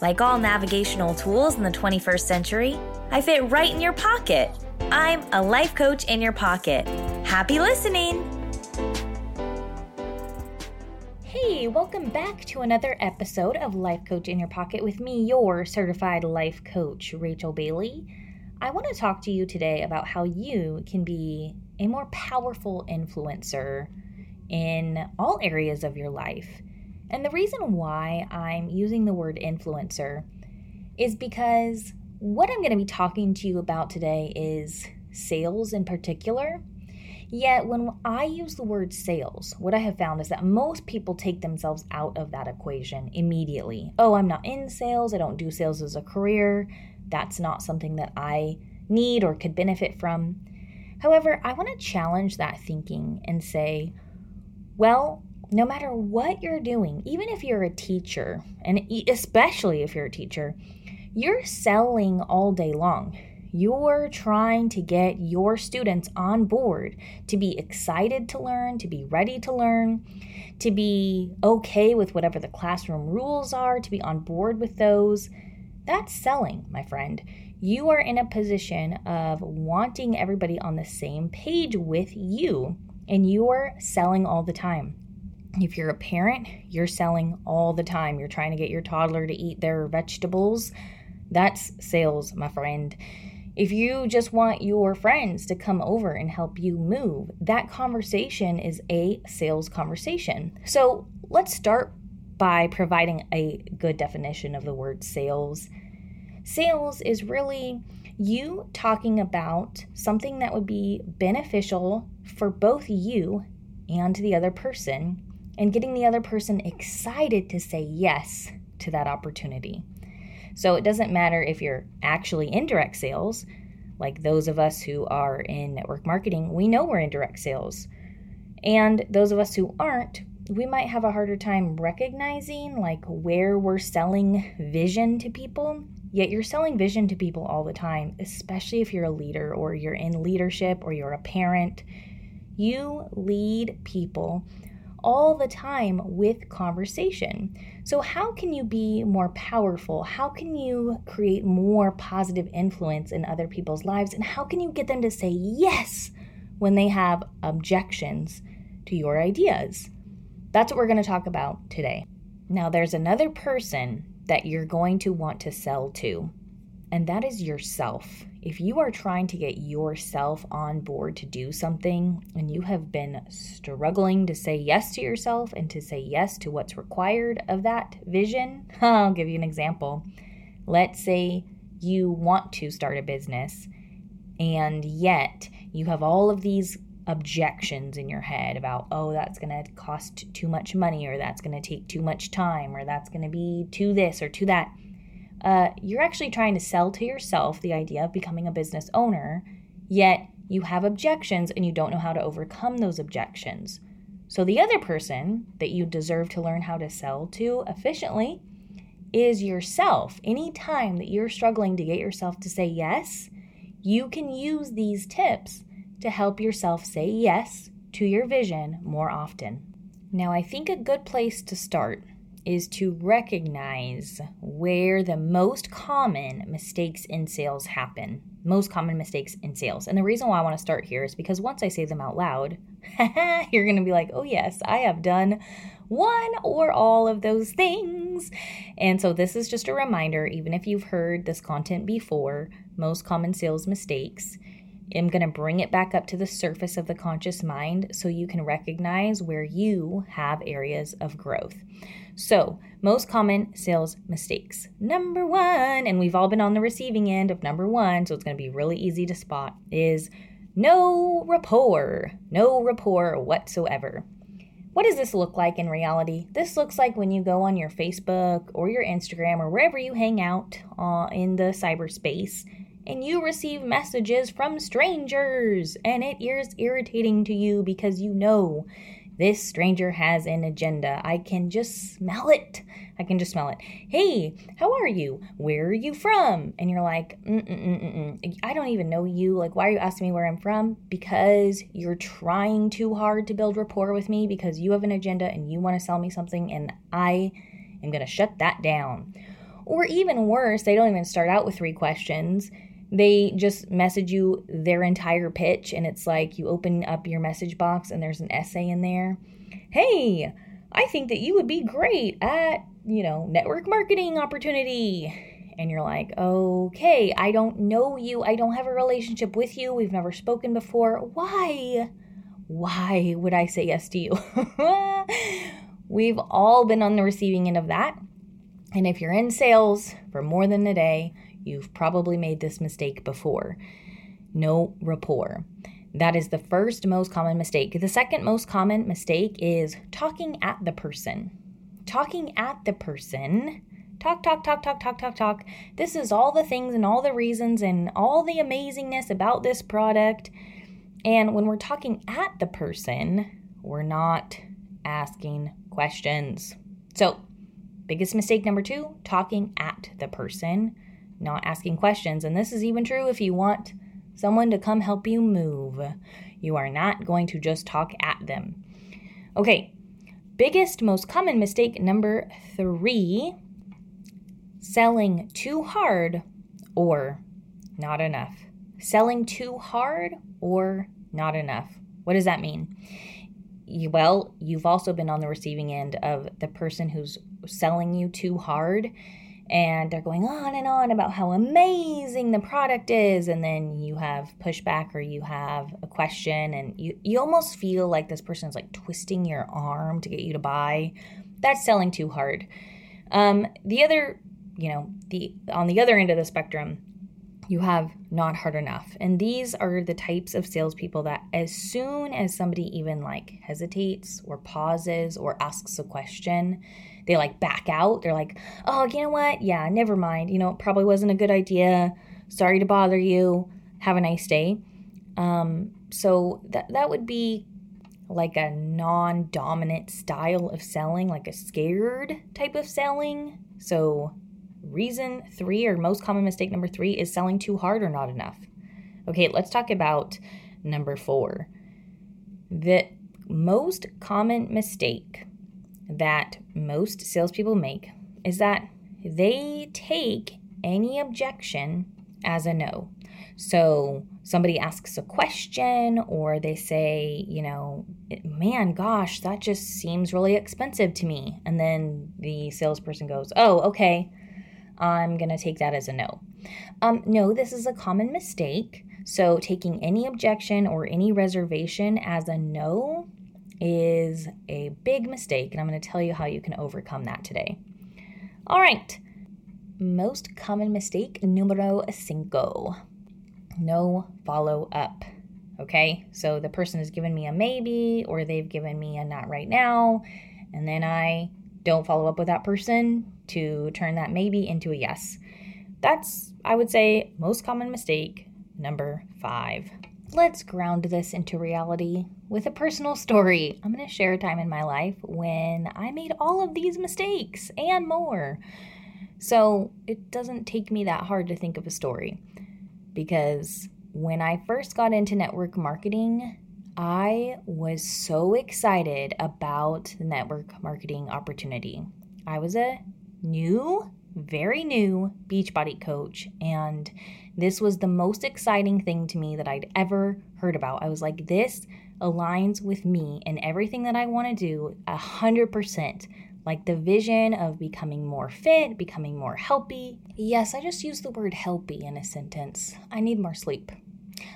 [0.00, 2.78] Like all navigational tools in the 21st century,
[3.10, 4.48] I fit right in your pocket.
[4.92, 6.86] I'm a life coach in your pocket.
[7.26, 8.22] Happy listening!
[11.24, 15.64] Hey, welcome back to another episode of Life Coach in Your Pocket with me, your
[15.64, 18.06] certified life coach, Rachel Bailey.
[18.62, 22.86] I want to talk to you today about how you can be a more powerful
[22.88, 23.88] influencer
[24.48, 26.62] in all areas of your life.
[27.10, 30.24] And the reason why I'm using the word influencer
[30.98, 35.84] is because what I'm going to be talking to you about today is sales in
[35.84, 36.62] particular.
[37.30, 41.14] Yet, when I use the word sales, what I have found is that most people
[41.14, 43.92] take themselves out of that equation immediately.
[43.98, 45.12] Oh, I'm not in sales.
[45.12, 46.68] I don't do sales as a career.
[47.08, 50.36] That's not something that I need or could benefit from.
[51.00, 53.92] However, I want to challenge that thinking and say,
[54.78, 60.06] well, no matter what you're doing, even if you're a teacher, and especially if you're
[60.06, 60.54] a teacher,
[61.14, 63.18] you're selling all day long.
[63.50, 66.96] You're trying to get your students on board
[67.28, 70.04] to be excited to learn, to be ready to learn,
[70.58, 75.30] to be okay with whatever the classroom rules are, to be on board with those.
[75.86, 77.22] That's selling, my friend.
[77.58, 82.76] You are in a position of wanting everybody on the same page with you,
[83.08, 84.94] and you're selling all the time.
[85.54, 88.18] If you're a parent, you're selling all the time.
[88.18, 90.72] You're trying to get your toddler to eat their vegetables.
[91.30, 92.94] That's sales, my friend.
[93.56, 98.58] If you just want your friends to come over and help you move, that conversation
[98.58, 100.56] is a sales conversation.
[100.64, 101.92] So let's start
[102.36, 105.68] by providing a good definition of the word sales.
[106.44, 107.82] Sales is really
[108.16, 113.44] you talking about something that would be beneficial for both you
[113.88, 115.24] and the other person
[115.58, 119.82] and getting the other person excited to say yes to that opportunity.
[120.54, 123.44] So it doesn't matter if you're actually in direct sales,
[123.98, 127.88] like those of us who are in network marketing, we know we're in direct sales.
[128.62, 133.58] And those of us who aren't, we might have a harder time recognizing like where
[133.58, 135.84] we're selling vision to people.
[136.10, 139.74] Yet you're selling vision to people all the time, especially if you're a leader or
[139.74, 141.82] you're in leadership or you're a parent.
[142.56, 144.44] You lead people
[145.02, 147.56] all the time with conversation.
[147.84, 150.02] So, how can you be more powerful?
[150.02, 154.14] How can you create more positive influence in other people's lives?
[154.14, 156.10] And how can you get them to say yes
[156.58, 158.42] when they have objections
[158.86, 159.90] to your ideas?
[160.52, 162.06] That's what we're going to talk about today.
[162.48, 166.30] Now, there's another person that you're going to want to sell to,
[166.90, 171.50] and that is yourself if you are trying to get yourself on board to do
[171.50, 176.38] something and you have been struggling to say yes to yourself and to say yes
[176.38, 180.04] to what's required of that vision, I'll give you an example.
[180.66, 181.44] Let's say
[181.80, 183.66] you want to start a business
[184.38, 186.78] and yet you have all of these
[187.08, 191.40] objections in your head about, oh, that's going to cost too much money or that's
[191.40, 194.46] going to take too much time or that's going to be too this or too
[194.46, 194.70] that
[195.44, 199.44] uh, you're actually trying to sell to yourself the idea of becoming a business owner,
[199.88, 203.80] yet you have objections and you don't know how to overcome those objections.
[204.26, 208.42] So, the other person that you deserve to learn how to sell to efficiently
[209.12, 210.20] is yourself.
[210.22, 213.30] Anytime that you're struggling to get yourself to say yes,
[213.80, 215.64] you can use these tips
[216.00, 219.62] to help yourself say yes to your vision more often.
[220.12, 222.04] Now, I think a good place to start
[222.44, 228.22] is to recognize where the most common mistakes in sales happen.
[228.44, 229.88] Most common mistakes in sales.
[229.88, 232.00] And the reason why I want to start here is because once I say them
[232.00, 232.58] out loud,
[233.52, 235.40] you're going to be like, oh, yes, I have done
[235.88, 238.30] one or all of those things.
[238.76, 243.04] And so, this is just a reminder, even if you've heard this content before, most
[243.04, 244.38] common sales mistakes.
[244.94, 248.08] I'm going to bring it back up to the surface of the conscious mind so
[248.08, 251.56] you can recognize where you have areas of growth.
[252.18, 254.66] So, most common sales mistakes.
[254.80, 258.24] Number one, and we've all been on the receiving end of number one, so it's
[258.24, 260.10] going to be really easy to spot, is
[260.56, 262.10] no rapport.
[262.32, 264.02] No rapport whatsoever.
[264.72, 266.26] What does this look like in reality?
[266.32, 269.94] This looks like when you go on your Facebook or your Instagram or wherever you
[269.94, 272.42] hang out uh, in the cyberspace
[272.84, 278.66] and you receive messages from strangers and it is irritating to you because you know
[279.18, 281.00] this stranger has an agenda.
[281.04, 282.62] I can just smell it.
[282.98, 283.58] I can just smell it.
[283.60, 285.20] Hey, how are you?
[285.36, 286.54] Where are you from?
[286.58, 288.38] And you're like, Mm-mm-mm-mm.
[288.42, 289.36] I don't even know you.
[289.36, 290.76] Like, why are you asking me where I'm from?
[290.88, 295.26] Because you're trying too hard to build rapport with me because you have an agenda
[295.26, 297.32] and you want to sell me something, and I
[297.82, 299.14] am going to shut that down.
[299.64, 302.50] Or even worse, they don't even start out with three questions
[302.90, 307.58] they just message you their entire pitch and it's like you open up your message
[307.58, 309.18] box and there's an essay in there.
[309.70, 310.32] Hey
[310.70, 315.12] i think that you would be great at you know network marketing opportunity.
[315.58, 318.22] And you're like okay i don't know you.
[318.22, 319.74] I don't have a relationship with you.
[319.74, 320.98] We've never spoken before.
[320.98, 321.90] Why?
[322.46, 324.12] Why would i say yes to you?
[325.88, 327.98] We've all been on the receiving end of that.
[328.74, 331.14] And if you're in sales for more than a day
[331.44, 333.56] You've probably made this mistake before.
[334.34, 335.44] No rapport.
[335.94, 337.80] That is the first most common mistake.
[337.80, 341.30] The second most common mistake is talking at the person.
[341.86, 343.62] Talking at the person.
[343.98, 345.44] Talk, talk, talk, talk, talk, talk, talk.
[345.76, 349.62] This is all the things and all the reasons and all the amazingness about this
[349.62, 350.30] product.
[351.04, 353.30] And when we're talking at the person,
[353.62, 354.38] we're not
[354.84, 356.54] asking questions.
[356.94, 357.20] So,
[357.86, 360.76] biggest mistake number two talking at the person
[361.20, 362.24] not asking questions.
[362.24, 363.72] And this is even true if you want
[364.14, 365.80] someone to come help you move.
[366.40, 368.62] You are not going to just talk at them.
[369.36, 369.72] Okay,
[370.36, 373.34] biggest, most common mistake number three
[374.60, 376.22] selling too hard
[376.74, 377.20] or
[377.76, 378.36] not enough.
[378.78, 381.72] Selling too hard or not enough.
[382.04, 382.76] What does that mean?
[383.90, 388.38] Well, you've also been on the receiving end of the person who's selling you too
[388.38, 388.90] hard
[389.50, 393.96] and they're going on and on about how amazing the product is and then you
[393.96, 398.48] have pushback or you have a question and you, you almost feel like this person
[398.48, 400.92] is like twisting your arm to get you to buy.
[401.40, 402.46] That's selling too hard.
[403.10, 404.20] Um, the other
[404.58, 406.78] you know the on the other end of the spectrum
[407.46, 412.12] you have not hard enough and these are the types of salespeople that as soon
[412.12, 416.60] as somebody even like hesitates or pauses or asks a question
[417.08, 418.02] they like back out.
[418.02, 419.42] They're like, oh, you know what?
[419.42, 420.30] Yeah, never mind.
[420.30, 421.94] You know, it probably wasn't a good idea.
[422.28, 423.50] Sorry to bother you.
[423.78, 424.58] Have a nice day.
[425.16, 427.46] Um, so that that would be
[428.10, 433.38] like a non-dominant style of selling, like a scared type of selling.
[433.58, 434.14] So
[434.62, 438.38] reason three or most common mistake number three is selling too hard or not enough.
[439.08, 440.18] Okay, let's talk about
[440.62, 441.48] number four.
[442.50, 442.86] The
[443.26, 445.24] most common mistake
[445.88, 447.88] that most salespeople make
[448.24, 448.68] is that
[449.04, 451.86] they take any objection
[452.24, 452.90] as a no.
[453.36, 457.86] So somebody asks a question, or they say, you know,
[458.24, 461.40] man, gosh, that just seems really expensive to me.
[461.46, 464.10] And then the salesperson goes, oh, okay,
[464.76, 466.20] I'm going to take that as a no.
[466.82, 468.84] Um, no, this is a common mistake.
[469.04, 473.08] So taking any objection or any reservation as a no
[473.60, 477.24] is a big mistake, and I'm going to tell you how you can overcome that
[477.24, 477.58] today.
[478.46, 478.98] All right,
[479.78, 482.76] most common mistake numero cinco
[483.60, 485.04] no follow up.
[485.60, 489.28] Okay, so the person has given me a maybe, or they've given me a not
[489.28, 490.02] right now,
[490.54, 491.30] and then I
[491.64, 495.18] don't follow up with that person to turn that maybe into a yes.
[495.80, 499.70] That's, I would say, most common mistake number five.
[500.12, 503.58] Let's ground this into reality with a personal story.
[503.62, 506.78] I'm going to share a time in my life when I made all of these
[506.78, 508.38] mistakes and more.
[509.18, 512.18] So it doesn't take me that hard to think of a story
[512.92, 516.38] because when I first got into network marketing,
[516.76, 521.82] I was so excited about the network marketing opportunity.
[522.26, 522.78] I was a
[523.22, 526.88] new, very new Beachbody coach, and
[527.36, 530.84] this was the most exciting thing to me that I'd ever heard about.
[530.84, 531.66] I was like, this
[532.00, 536.06] aligns with me and everything that I want to do a hundred percent.
[536.46, 539.98] Like the vision of becoming more fit, becoming more healthy.
[540.16, 542.74] Yes, I just used the word healthy in a sentence.
[542.90, 543.70] I need more sleep.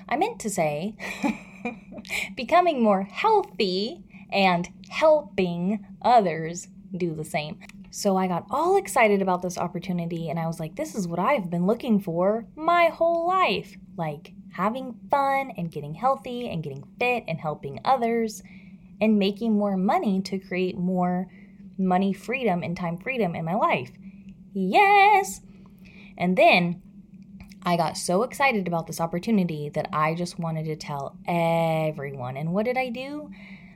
[0.07, 0.95] I meant to say
[2.35, 7.59] becoming more healthy and helping others do the same.
[7.89, 11.19] So I got all excited about this opportunity and I was like, this is what
[11.19, 13.75] I've been looking for my whole life.
[13.97, 18.41] Like having fun and getting healthy and getting fit and helping others.
[19.01, 21.27] and making more money to create more
[21.77, 23.91] money freedom and time freedom in my life.
[24.53, 25.41] Yes.
[26.17, 26.81] And then
[27.63, 32.37] I got so excited about this opportunity that I just wanted to tell everyone.
[32.37, 33.29] And what did I do?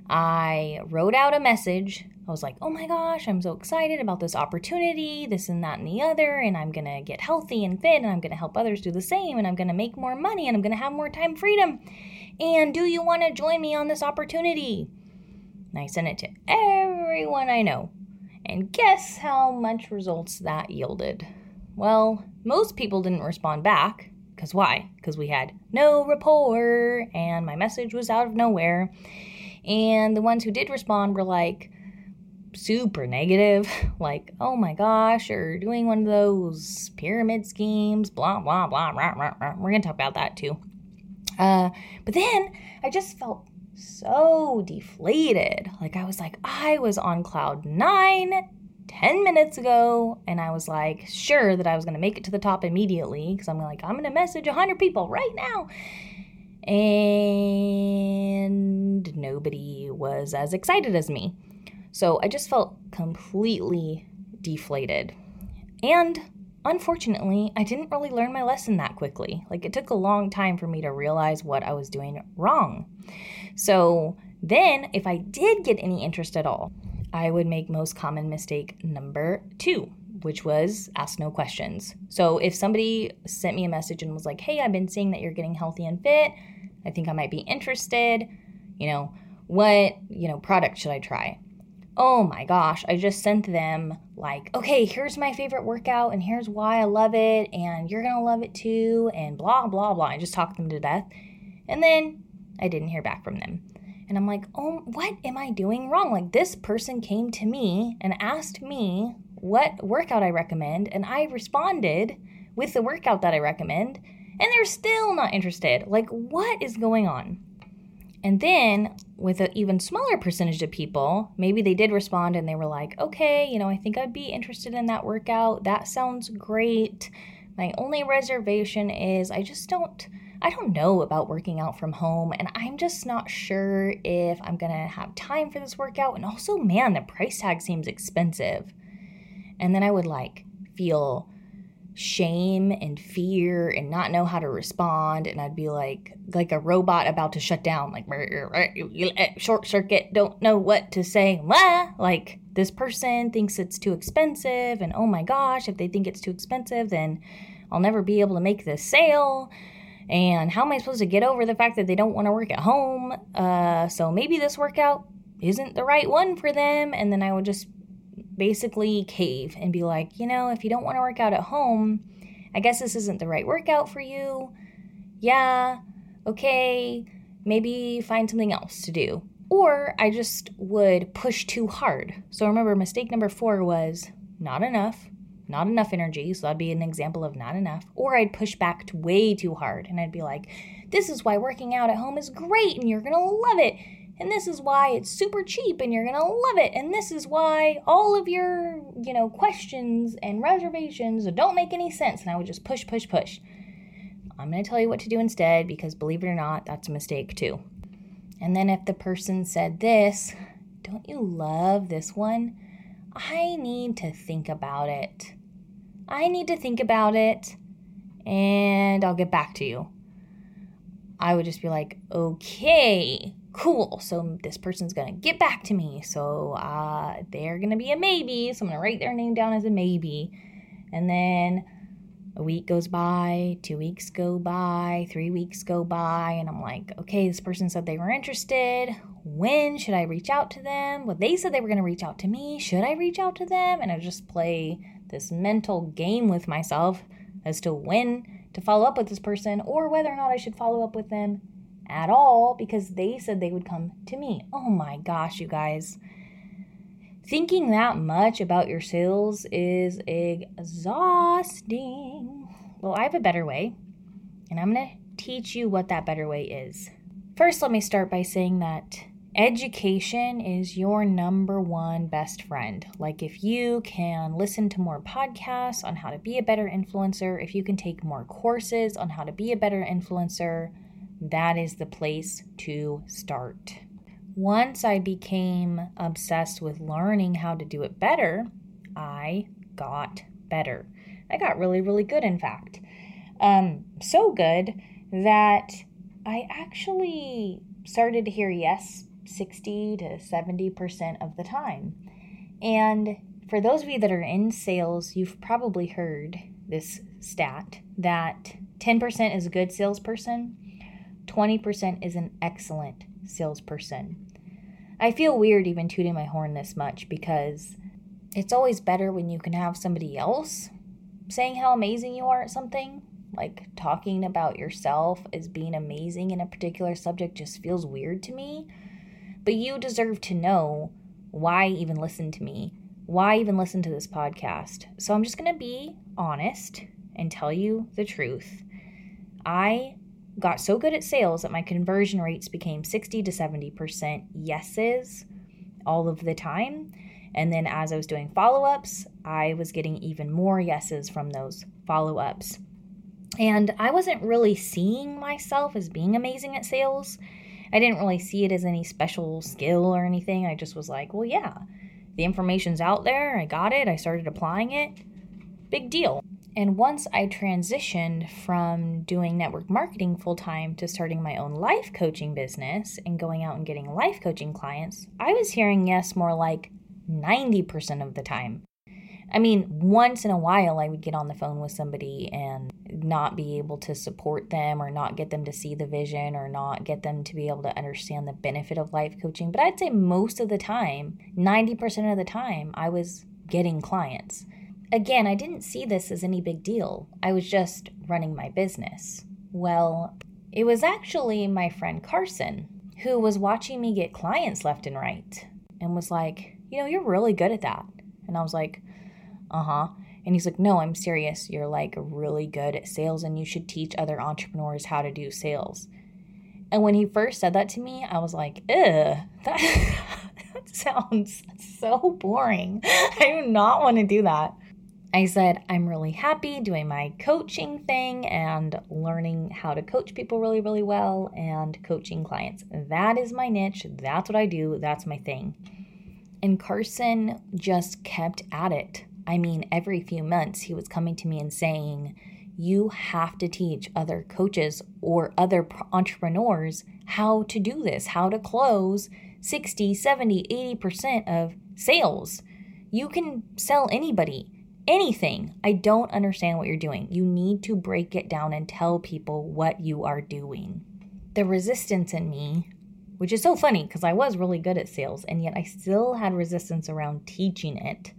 [0.10, 2.05] I wrote out a message.
[2.27, 5.79] I was like, oh my gosh, I'm so excited about this opportunity, this and that
[5.79, 8.81] and the other, and I'm gonna get healthy and fit, and I'm gonna help others
[8.81, 11.38] do the same, and I'm gonna make more money, and I'm gonna have more time
[11.38, 11.79] freedom.
[12.39, 14.89] And do you wanna join me on this opportunity?
[15.74, 17.91] And I sent it to everyone I know.
[18.46, 21.25] And guess how much results that yielded?
[21.77, 24.12] Well, most people didn't respond back.
[24.36, 24.91] Because why?
[24.98, 28.93] Because we had no rapport, and my message was out of nowhere.
[29.65, 31.72] And the ones who did respond were like
[32.57, 38.67] super negative, like, oh my gosh, you're doing one of those pyramid schemes, blah, blah,
[38.67, 38.93] blah.
[39.57, 40.57] We're going to talk about that too.
[41.37, 41.69] Uh,
[42.03, 42.51] but then
[42.83, 43.45] I just felt
[43.75, 45.69] so deflated.
[45.79, 48.49] Like I was like, I was on cloud nine
[48.87, 52.23] 10 minutes ago and I was like sure that I was going to make it
[52.23, 55.67] to the top immediately because I'm like, I'm going to message 100 people right now
[56.67, 57.95] and
[59.15, 61.35] nobody was as excited as me.
[61.97, 64.05] So I just felt completely
[64.41, 65.15] deflated.
[65.81, 66.19] And
[66.63, 69.43] unfortunately, I didn't really learn my lesson that quickly.
[69.49, 72.85] Like it took a long time for me to realize what I was doing wrong.
[73.55, 76.71] So then, if I did get any interest at all,
[77.13, 81.95] I would make most common mistake number two, which was ask no questions.
[82.09, 85.21] So if somebody sent me a message and was like, hey, I've been seeing that
[85.21, 86.31] you're getting healthy and fit,
[86.85, 88.27] I think I might be interested.
[88.77, 89.13] You know,
[89.47, 91.39] what, you know, product should I try?
[91.99, 96.47] Oh my gosh, I just sent them like, okay, here's my favorite workout and here's
[96.47, 100.05] why I love it and you're going to love it too and blah blah blah.
[100.05, 101.05] I just talked them to death.
[101.67, 102.23] And then
[102.59, 103.63] I didn't hear back from them.
[104.07, 106.11] And I'm like, "Oh, what am I doing wrong?
[106.11, 111.23] Like this person came to me and asked me what workout I recommend and I
[111.23, 112.15] responded
[112.55, 113.99] with the workout that I recommend
[114.39, 115.85] and they're still not interested.
[115.87, 117.39] Like, what is going on?
[118.24, 122.55] And then, with an even smaller percentage of people, maybe they did respond and they
[122.55, 125.63] were like, okay, you know, I think I'd be interested in that workout.
[125.63, 127.12] That sounds great.
[127.57, 130.07] My only reservation is I just don't.
[130.39, 134.55] I don't know about working out from home, and I'm just not sure if I'm
[134.55, 136.15] gonna have time for this workout.
[136.15, 138.71] And also, man, the price tag seems expensive.
[139.59, 140.45] And then I would like
[140.75, 141.27] feel
[141.97, 145.25] shame and fear and not know how to respond.
[145.25, 148.05] And I'd be like like a robot about to shut down like
[149.37, 151.41] short circuit don't know what to say.
[151.97, 156.21] Like this person thinks it's too expensive and oh my gosh if they think it's
[156.21, 157.19] too expensive then
[157.71, 159.49] I'll never be able to make this sale.
[160.07, 162.31] And how am I supposed to get over the fact that they don't want to
[162.31, 163.13] work at home?
[163.33, 165.07] Uh, so maybe this workout
[165.41, 167.67] isn't the right one for them and then I would just
[168.38, 171.41] basically cave and be like, you know, if you don't want to work out at
[171.41, 172.01] home,
[172.56, 174.51] I guess this isn't the right workout for you.
[175.20, 175.79] Yeah,
[176.25, 177.06] okay,
[177.46, 179.24] maybe find something else to do.
[179.50, 182.24] Or I just would push too hard.
[182.29, 185.08] So remember, mistake number four was not enough,
[185.48, 186.34] not enough energy.
[186.34, 187.86] So that'd be an example of not enough.
[187.96, 190.50] Or I'd push back way too hard and I'd be like,
[190.89, 193.75] this is why working out at home is great and you're gonna love it
[194.19, 197.12] and this is why it's super cheap and you're going to love it and this
[197.12, 202.31] is why all of your you know questions and reservations don't make any sense and
[202.31, 203.39] i would just push push push.
[204.39, 206.88] I'm going to tell you what to do instead because believe it or not that's
[206.88, 207.59] a mistake too.
[208.39, 210.33] And then if the person said this
[210.83, 212.55] don't you love this one?
[213.15, 215.33] I need to think about it.
[216.07, 217.55] I need to think about it
[218.25, 219.89] and i'll get back to you.
[221.19, 223.99] I would just be like okay cool.
[223.99, 226.01] So this person's gonna get back to me.
[226.03, 228.53] So uh, they're gonna be a maybe.
[228.53, 230.31] So I'm gonna write their name down as a maybe.
[230.93, 231.65] And then
[232.35, 236.91] a week goes by, two weeks go by, three weeks go by, and I'm like,
[236.99, 238.95] okay, this person said they were interested.
[239.23, 241.07] When should I reach out to them?
[241.07, 242.59] Well, they said they were gonna reach out to me.
[242.59, 243.79] Should I reach out to them?
[243.81, 247.01] And I just play this mental game with myself
[247.43, 250.55] as to when to follow up with this person or whether or not I should
[250.55, 251.41] follow up with them
[251.89, 254.46] at all because they said they would come to me.
[254.53, 255.98] Oh my gosh, you guys.
[257.27, 260.88] Thinking that much about your sales is exhausting.
[262.79, 263.74] Well, I have a better way,
[264.50, 266.89] and I'm going to teach you what that better way is.
[267.36, 269.00] First, let me start by saying that
[269.36, 272.86] education is your number one best friend.
[272.98, 277.44] Like, if you can listen to more podcasts on how to be a better influencer,
[277.44, 280.72] if you can take more courses on how to be a better influencer,
[281.21, 283.79] that is the place to start.
[284.36, 288.45] once I became obsessed with learning how to do it better,
[288.95, 290.86] I got better.
[291.31, 292.79] I got really, really good, in fact.
[293.41, 294.79] Um, so good
[295.12, 295.71] that
[296.24, 301.95] I actually started to hear yes 60 to 70% of the time.
[302.62, 303.17] And
[303.50, 309.36] for those of you that are in sales, you've probably heard this stat that 10%
[309.36, 310.57] is a good salesperson,
[311.27, 314.27] 20% is an excellent salesperson.
[315.00, 317.75] I feel weird even tooting my horn this much because
[318.36, 320.69] it's always better when you can have somebody else
[321.29, 323.01] saying how amazing you are at something.
[323.36, 328.34] Like talking about yourself as being amazing in a particular subject just feels weird to
[328.34, 328.67] me.
[329.43, 330.91] But you deserve to know
[331.31, 332.74] why even listen to me,
[333.05, 334.86] why even listen to this podcast.
[334.98, 338.63] So I'm just going to be honest and tell you the truth.
[339.46, 339.96] I
[340.39, 345.25] got so good at sales that my conversion rates became 60 to 70% yeses
[345.86, 346.91] all of the time.
[347.34, 351.29] And then as I was doing follow ups, I was getting even more yeses from
[351.29, 352.60] those follow ups.
[353.39, 357.17] And I wasn't really seeing myself as being amazing at sales.
[357.72, 360.46] I didn't really see it as any special skill or anything.
[360.46, 361.58] I just was like, well, yeah,
[362.15, 363.38] the information's out there.
[363.38, 363.88] I got it.
[363.88, 364.91] I started applying it.
[365.70, 366.24] Big deal.
[366.57, 371.93] And once I transitioned from doing network marketing full time to starting my own life
[371.93, 376.33] coaching business and going out and getting life coaching clients, I was hearing yes more
[376.33, 376.71] like
[377.07, 378.63] 90% of the time.
[379.31, 382.73] I mean, once in a while, I would get on the phone with somebody and
[382.89, 386.49] not be able to support them or not get them to see the vision or
[386.49, 389.51] not get them to be able to understand the benefit of life coaching.
[389.51, 394.47] But I'd say most of the time, 90% of the time, I was getting clients.
[394.91, 397.10] Again, I didn't see this as any big deal.
[397.22, 399.25] I was just running my business.
[399.51, 400.17] Well,
[400.51, 402.67] it was actually my friend Carson
[403.03, 405.46] who was watching me get clients left and right
[405.82, 407.86] and was like, You know, you're really good at that.
[408.27, 408.82] And I was like,
[409.51, 409.88] Uh huh.
[410.25, 411.50] And he's like, No, I'm serious.
[411.50, 415.32] You're like really good at sales and you should teach other entrepreneurs how to do
[415.32, 415.88] sales.
[416.71, 419.95] And when he first said that to me, I was like, Ugh, that,
[420.54, 421.43] that sounds
[421.80, 422.82] so boring.
[422.84, 424.54] I do not want to do that.
[425.13, 430.39] I said, I'm really happy doing my coaching thing and learning how to coach people
[430.39, 432.65] really, really well and coaching clients.
[432.72, 433.86] That is my niche.
[433.89, 434.78] That's what I do.
[434.80, 435.56] That's my thing.
[436.43, 439.06] And Carson just kept at it.
[439.26, 442.20] I mean, every few months, he was coming to me and saying,
[442.58, 448.39] You have to teach other coaches or other entrepreneurs how to do this, how to
[448.39, 452.41] close 60, 70, 80% of sales.
[452.91, 454.52] You can sell anybody
[454.88, 455.56] anything.
[455.63, 457.08] I don't understand what you're doing.
[457.12, 460.86] You need to break it down and tell people what you are doing.
[461.34, 462.69] The resistance in me,
[463.17, 466.15] which is so funny because I was really good at sales and yet I still
[466.15, 468.13] had resistance around teaching it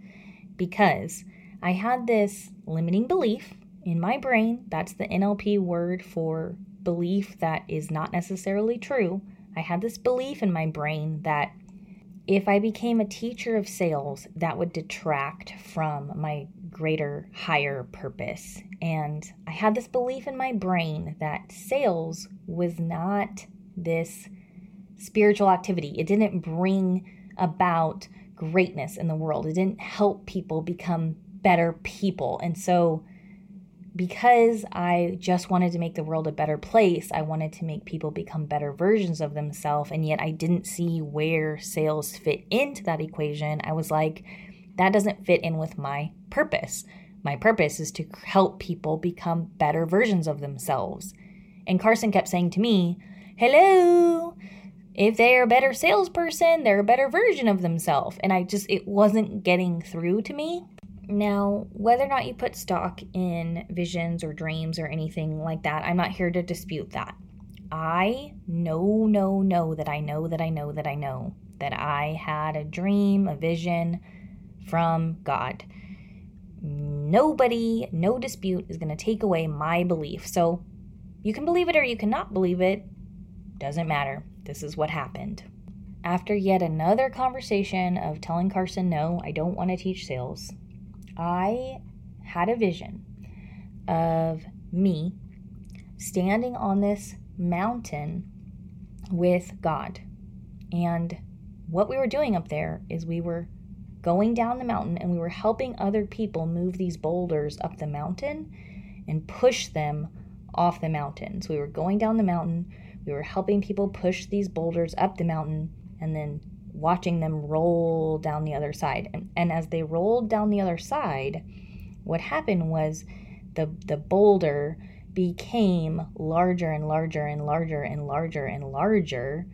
[0.55, 1.23] because
[1.61, 3.53] I had this limiting belief
[3.83, 4.65] in my brain.
[4.69, 9.21] That's the NLP word for belief that is not necessarily true.
[9.55, 11.51] I had this belief in my brain that
[12.27, 16.47] if I became a teacher of sales, that would detract from my
[16.79, 18.57] greater, higher purpose.
[18.81, 24.29] And I had this belief in my brain that sales was not this
[24.97, 31.17] spiritual activity, it didn't bring about greatness in the world, it didn't help people become
[31.41, 32.39] better people.
[32.41, 33.03] And so,
[33.93, 37.83] because I just wanted to make the world a better place, I wanted to make
[37.83, 42.83] people become better versions of themselves, and yet I didn't see where sales fit into
[42.83, 43.59] that equation.
[43.65, 44.23] I was like,
[44.79, 46.85] that doesn't fit in with my purpose.
[47.21, 51.13] My purpose is to help people become better versions of themselves.
[51.67, 52.97] And Carson kept saying to me,
[53.35, 54.37] Hello,
[54.95, 58.17] if they're a better salesperson, they're a better version of themselves.
[58.23, 60.65] And I just, it wasn't getting through to me.
[61.09, 65.83] Now, whether or not you put stock in visions or dreams or anything like that,
[65.83, 67.15] I'm not here to dispute that.
[67.69, 72.17] I know, know, know that I know that I know that I know that I
[72.17, 73.99] had a dream, a vision,
[74.69, 75.63] from God.
[76.61, 80.27] Nobody, no dispute is going to take away my belief.
[80.27, 80.63] So
[81.23, 82.85] you can believe it or you cannot believe it.
[83.57, 84.23] Doesn't matter.
[84.43, 85.43] This is what happened.
[86.03, 90.53] After yet another conversation of telling Carson, no, I don't want to teach sales,
[91.17, 91.81] I
[92.23, 93.05] had a vision
[93.87, 95.13] of me
[95.97, 98.23] standing on this mountain
[99.11, 99.99] with God.
[100.71, 101.17] And
[101.69, 103.49] what we were doing up there is we were
[104.01, 107.87] going down the mountain and we were helping other people move these boulders up the
[107.87, 108.51] mountain
[109.07, 110.07] and push them
[110.53, 111.41] off the mountain.
[111.41, 112.71] So we were going down the mountain,
[113.05, 116.41] we were helping people push these boulders up the mountain, and then
[116.73, 119.09] watching them roll down the other side.
[119.13, 121.43] And, and as they rolled down the other side,
[122.03, 123.05] what happened was
[123.55, 124.77] the, the boulder
[125.13, 129.45] became larger and larger and larger and larger and larger.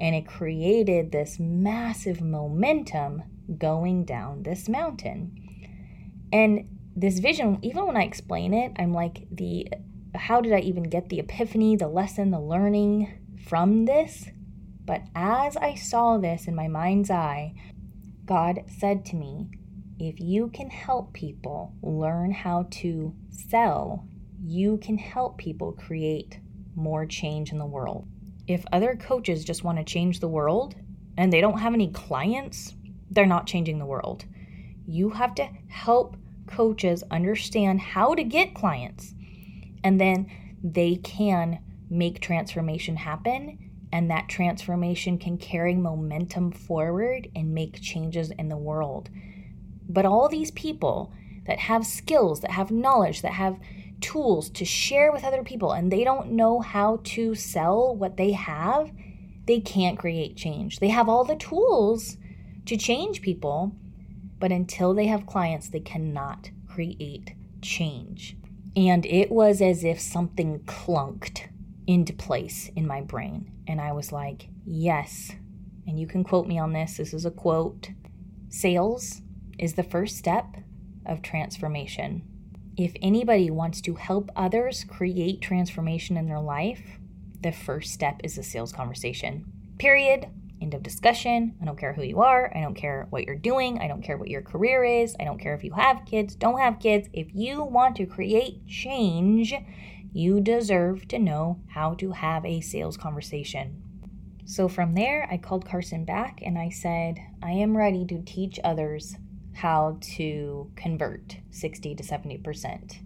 [0.00, 3.22] And it created this massive momentum
[3.58, 5.38] going down this mountain.
[6.32, 9.68] And this vision, even when I explain it, I'm like, the
[10.14, 14.28] how did I even get the epiphany, the lesson, the learning from this?
[14.84, 17.54] But as I saw this in my mind's eye,
[18.26, 19.48] God said to me,
[19.98, 24.06] if you can help people learn how to sell,
[24.44, 26.40] you can help people create
[26.74, 28.08] more change in the world.
[28.48, 30.74] If other coaches just want to change the world
[31.16, 32.74] and they don't have any clients,
[33.14, 34.24] they're not changing the world.
[34.86, 39.14] You have to help coaches understand how to get clients,
[39.84, 40.30] and then
[40.62, 43.58] they can make transformation happen.
[43.94, 49.10] And that transformation can carry momentum forward and make changes in the world.
[49.86, 51.12] But all these people
[51.46, 53.58] that have skills, that have knowledge, that have
[54.00, 58.32] tools to share with other people, and they don't know how to sell what they
[58.32, 58.90] have,
[59.46, 60.78] they can't create change.
[60.78, 62.16] They have all the tools
[62.66, 63.74] to change people,
[64.38, 68.36] but until they have clients, they cannot create change.
[68.74, 71.48] And it was as if something clunked
[71.86, 73.50] into place in my brain.
[73.66, 75.32] And I was like, yes.
[75.86, 76.96] And you can quote me on this.
[76.96, 77.90] This is a quote
[78.48, 79.22] Sales
[79.58, 80.56] is the first step
[81.06, 82.22] of transformation.
[82.76, 86.98] If anybody wants to help others create transformation in their life,
[87.40, 89.44] the first step is a sales conversation.
[89.78, 90.28] Period.
[90.62, 91.56] End of discussion.
[91.60, 92.56] I don't care who you are.
[92.56, 93.80] I don't care what you're doing.
[93.80, 95.16] I don't care what your career is.
[95.18, 97.08] I don't care if you have kids, don't have kids.
[97.12, 99.52] If you want to create change,
[100.12, 103.82] you deserve to know how to have a sales conversation.
[104.44, 108.60] So from there, I called Carson back and I said, I am ready to teach
[108.62, 109.16] others
[109.54, 112.98] how to convert 60 to 70%.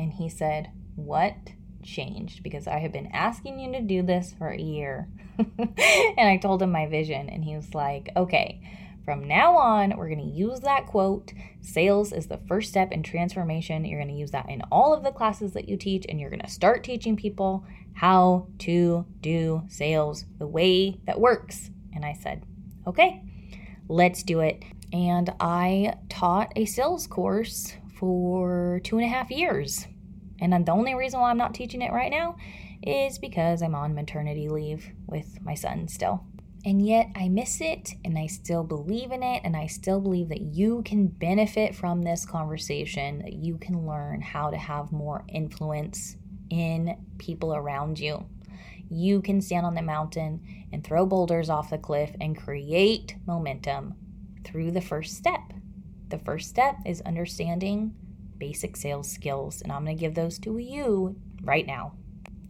[0.00, 1.36] And he said, What
[1.84, 2.42] changed?
[2.42, 5.08] Because I have been asking you to do this for a year.
[5.58, 8.60] and I told him my vision, and he was like, okay,
[9.04, 11.32] from now on, we're going to use that quote.
[11.60, 13.84] Sales is the first step in transformation.
[13.84, 16.30] You're going to use that in all of the classes that you teach, and you're
[16.30, 17.64] going to start teaching people
[17.94, 21.70] how to do sales the way that works.
[21.94, 22.44] And I said,
[22.86, 23.22] okay,
[23.88, 24.62] let's do it.
[24.92, 29.86] And I taught a sales course for two and a half years.
[30.40, 32.36] And the only reason why I'm not teaching it right now
[32.82, 36.24] is because I'm on maternity leave with my son still.
[36.64, 40.28] And yet I miss it and I still believe in it and I still believe
[40.28, 45.24] that you can benefit from this conversation, that you can learn how to have more
[45.28, 46.16] influence
[46.50, 48.26] in people around you.
[48.88, 53.94] You can stand on the mountain and throw boulders off the cliff and create momentum
[54.44, 55.40] through the first step.
[56.08, 57.94] The first step is understanding
[58.38, 61.94] basic sales skills, and I'm going to give those to you right now.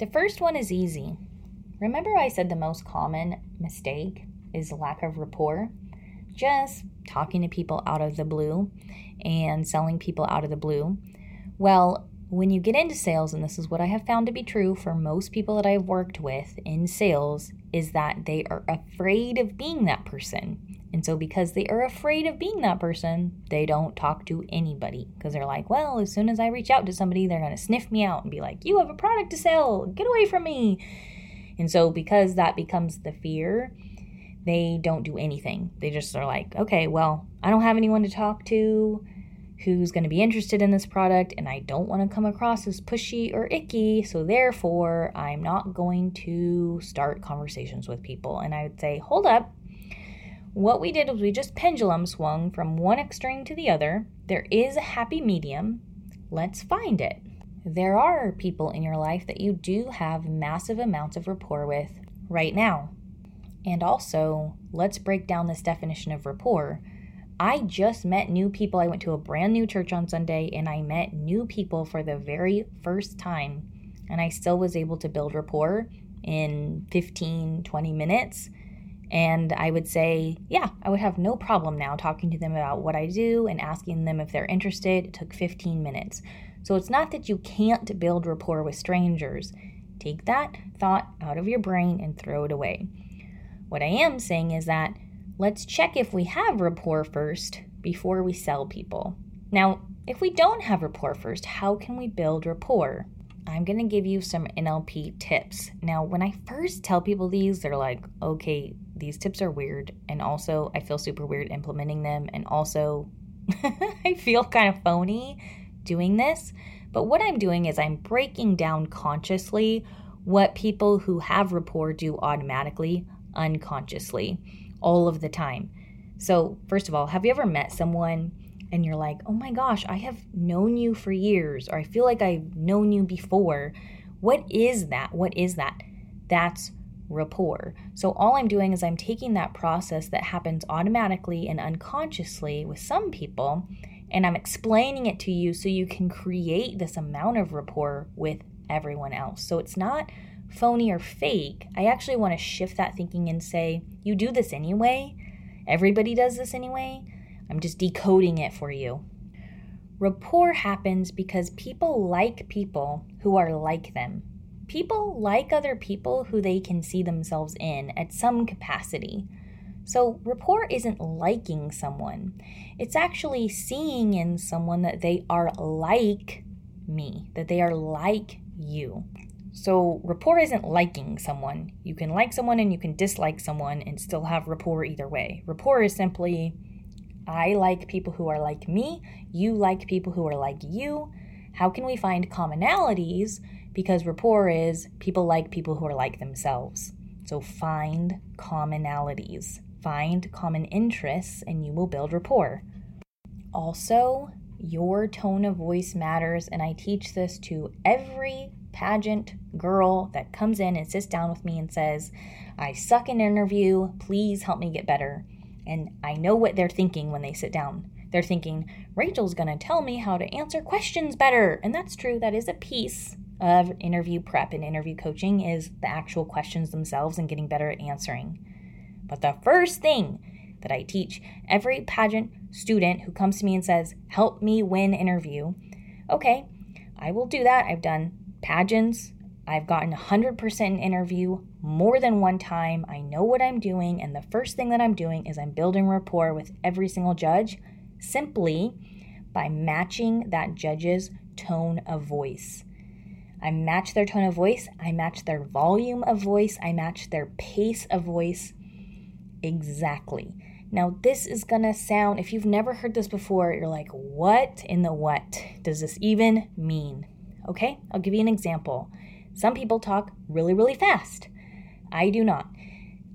[0.02, 1.16] The first one is easy.
[1.80, 5.70] Remember, I said the most common mistake is lack of rapport?
[6.34, 8.72] Just talking to people out of the blue
[9.24, 10.98] and selling people out of the blue.
[11.56, 14.42] Well, when you get into sales, and this is what I have found to be
[14.42, 19.38] true for most people that I've worked with in sales, is that they are afraid
[19.38, 20.71] of being that person.
[20.92, 25.08] And so, because they are afraid of being that person, they don't talk to anybody
[25.16, 27.62] because they're like, well, as soon as I reach out to somebody, they're going to
[27.62, 30.44] sniff me out and be like, you have a product to sell, get away from
[30.44, 30.84] me.
[31.58, 33.72] And so, because that becomes the fear,
[34.44, 35.70] they don't do anything.
[35.80, 39.06] They just are like, okay, well, I don't have anyone to talk to
[39.64, 42.66] who's going to be interested in this product, and I don't want to come across
[42.66, 48.40] as pushy or icky, so therefore, I'm not going to start conversations with people.
[48.40, 49.54] And I would say, hold up,
[50.54, 54.06] what we did was we just pendulum swung from one extreme to the other.
[54.26, 55.80] There is a happy medium.
[56.30, 57.20] Let's find it.
[57.64, 61.90] There are people in your life that you do have massive amounts of rapport with
[62.28, 62.90] right now.
[63.64, 66.80] And also, let's break down this definition of rapport.
[67.38, 68.80] I just met new people.
[68.80, 72.02] I went to a brand new church on Sunday and I met new people for
[72.02, 73.68] the very first time.
[74.10, 75.88] And I still was able to build rapport
[76.22, 78.50] in 15, 20 minutes
[79.12, 82.80] and I would say, yeah, I would have no problem now talking to them about
[82.80, 85.04] what I do and asking them if they're interested.
[85.04, 86.22] It took 15 minutes.
[86.62, 89.52] So it's not that you can't build rapport with strangers.
[90.00, 92.88] Take that thought out of your brain and throw it away.
[93.68, 94.94] What I am saying is that
[95.38, 99.18] let's check if we have rapport first before we sell people.
[99.50, 103.06] Now, if we don't have rapport first, how can we build rapport?
[103.46, 105.70] I'm to give you some NLP tips.
[105.82, 109.92] Now, when I first tell people these, they're like, okay, these tips are weird.
[110.08, 112.28] And also, I feel super weird implementing them.
[112.32, 113.10] And also,
[114.04, 115.38] I feel kind of phony
[115.82, 116.52] doing this.
[116.92, 119.84] But what I'm doing is I'm breaking down consciously
[120.24, 124.38] what people who have rapport do automatically, unconsciously,
[124.80, 125.70] all of the time.
[126.18, 128.30] So, first of all, have you ever met someone
[128.72, 132.04] and you're like, oh my gosh, I have known you for years, or I feel
[132.04, 133.74] like I've known you before.
[134.20, 135.12] What is that?
[135.14, 135.82] What is that?
[136.28, 136.72] That's
[137.10, 137.74] rapport.
[137.94, 142.78] So, all I'm doing is I'm taking that process that happens automatically and unconsciously with
[142.78, 143.68] some people,
[144.10, 148.38] and I'm explaining it to you so you can create this amount of rapport with
[148.70, 149.42] everyone else.
[149.42, 150.10] So, it's not
[150.50, 151.66] phony or fake.
[151.76, 155.14] I actually want to shift that thinking and say, you do this anyway.
[155.66, 157.04] Everybody does this anyway.
[157.52, 159.04] I'm just decoding it for you.
[159.98, 164.22] Rapport happens because people like people who are like them.
[164.68, 169.28] People like other people who they can see themselves in at some capacity.
[169.84, 172.40] So, rapport isn't liking someone,
[172.78, 176.44] it's actually seeing in someone that they are like
[176.88, 179.04] me, that they are like you.
[179.52, 181.72] So, rapport isn't liking someone.
[181.84, 185.42] You can like someone and you can dislike someone and still have rapport either way.
[185.44, 186.54] Rapport is simply
[187.26, 191.12] I like people who are like me, you like people who are like you.
[191.54, 193.40] How can we find commonalities?
[193.72, 196.92] Because rapport is people like people who are like themselves.
[197.24, 202.62] So find commonalities, find common interests, and you will build rapport.
[203.54, 210.32] Also, your tone of voice matters, and I teach this to every pageant girl that
[210.32, 212.10] comes in and sits down with me and says,
[212.58, 215.24] I suck in interview, please help me get better.
[215.66, 217.90] And I know what they're thinking when they sit down.
[218.10, 221.60] They're thinking, Rachel's going to tell me how to answer questions better.
[221.62, 222.18] And that's true.
[222.18, 227.18] That is a piece of interview prep and interview coaching is the actual questions themselves
[227.18, 228.38] and getting better at answering.
[229.04, 230.20] But the first thing
[230.60, 234.94] that I teach every pageant student who comes to me and says, "Help me win
[234.94, 235.54] interview."
[236.08, 236.44] Okay,
[236.96, 237.66] I will do that.
[237.66, 239.12] I've done pageants,
[239.46, 242.84] I've gotten 100% interview more than one time.
[242.88, 245.88] I know what I'm doing, and the first thing that I'm doing is I'm building
[245.88, 247.58] rapport with every single judge
[247.98, 248.74] simply
[249.32, 252.64] by matching that judge's tone of voice.
[253.42, 257.26] I match their tone of voice, I match their volume of voice, I match their
[257.38, 258.52] pace of voice
[259.42, 260.34] exactly.
[260.70, 264.82] Now, this is gonna sound, if you've never heard this before, you're like, what in
[264.82, 267.06] the what does this even mean?
[267.48, 268.90] Okay, I'll give you an example.
[269.34, 271.28] Some people talk really, really fast.
[271.90, 272.48] I do not.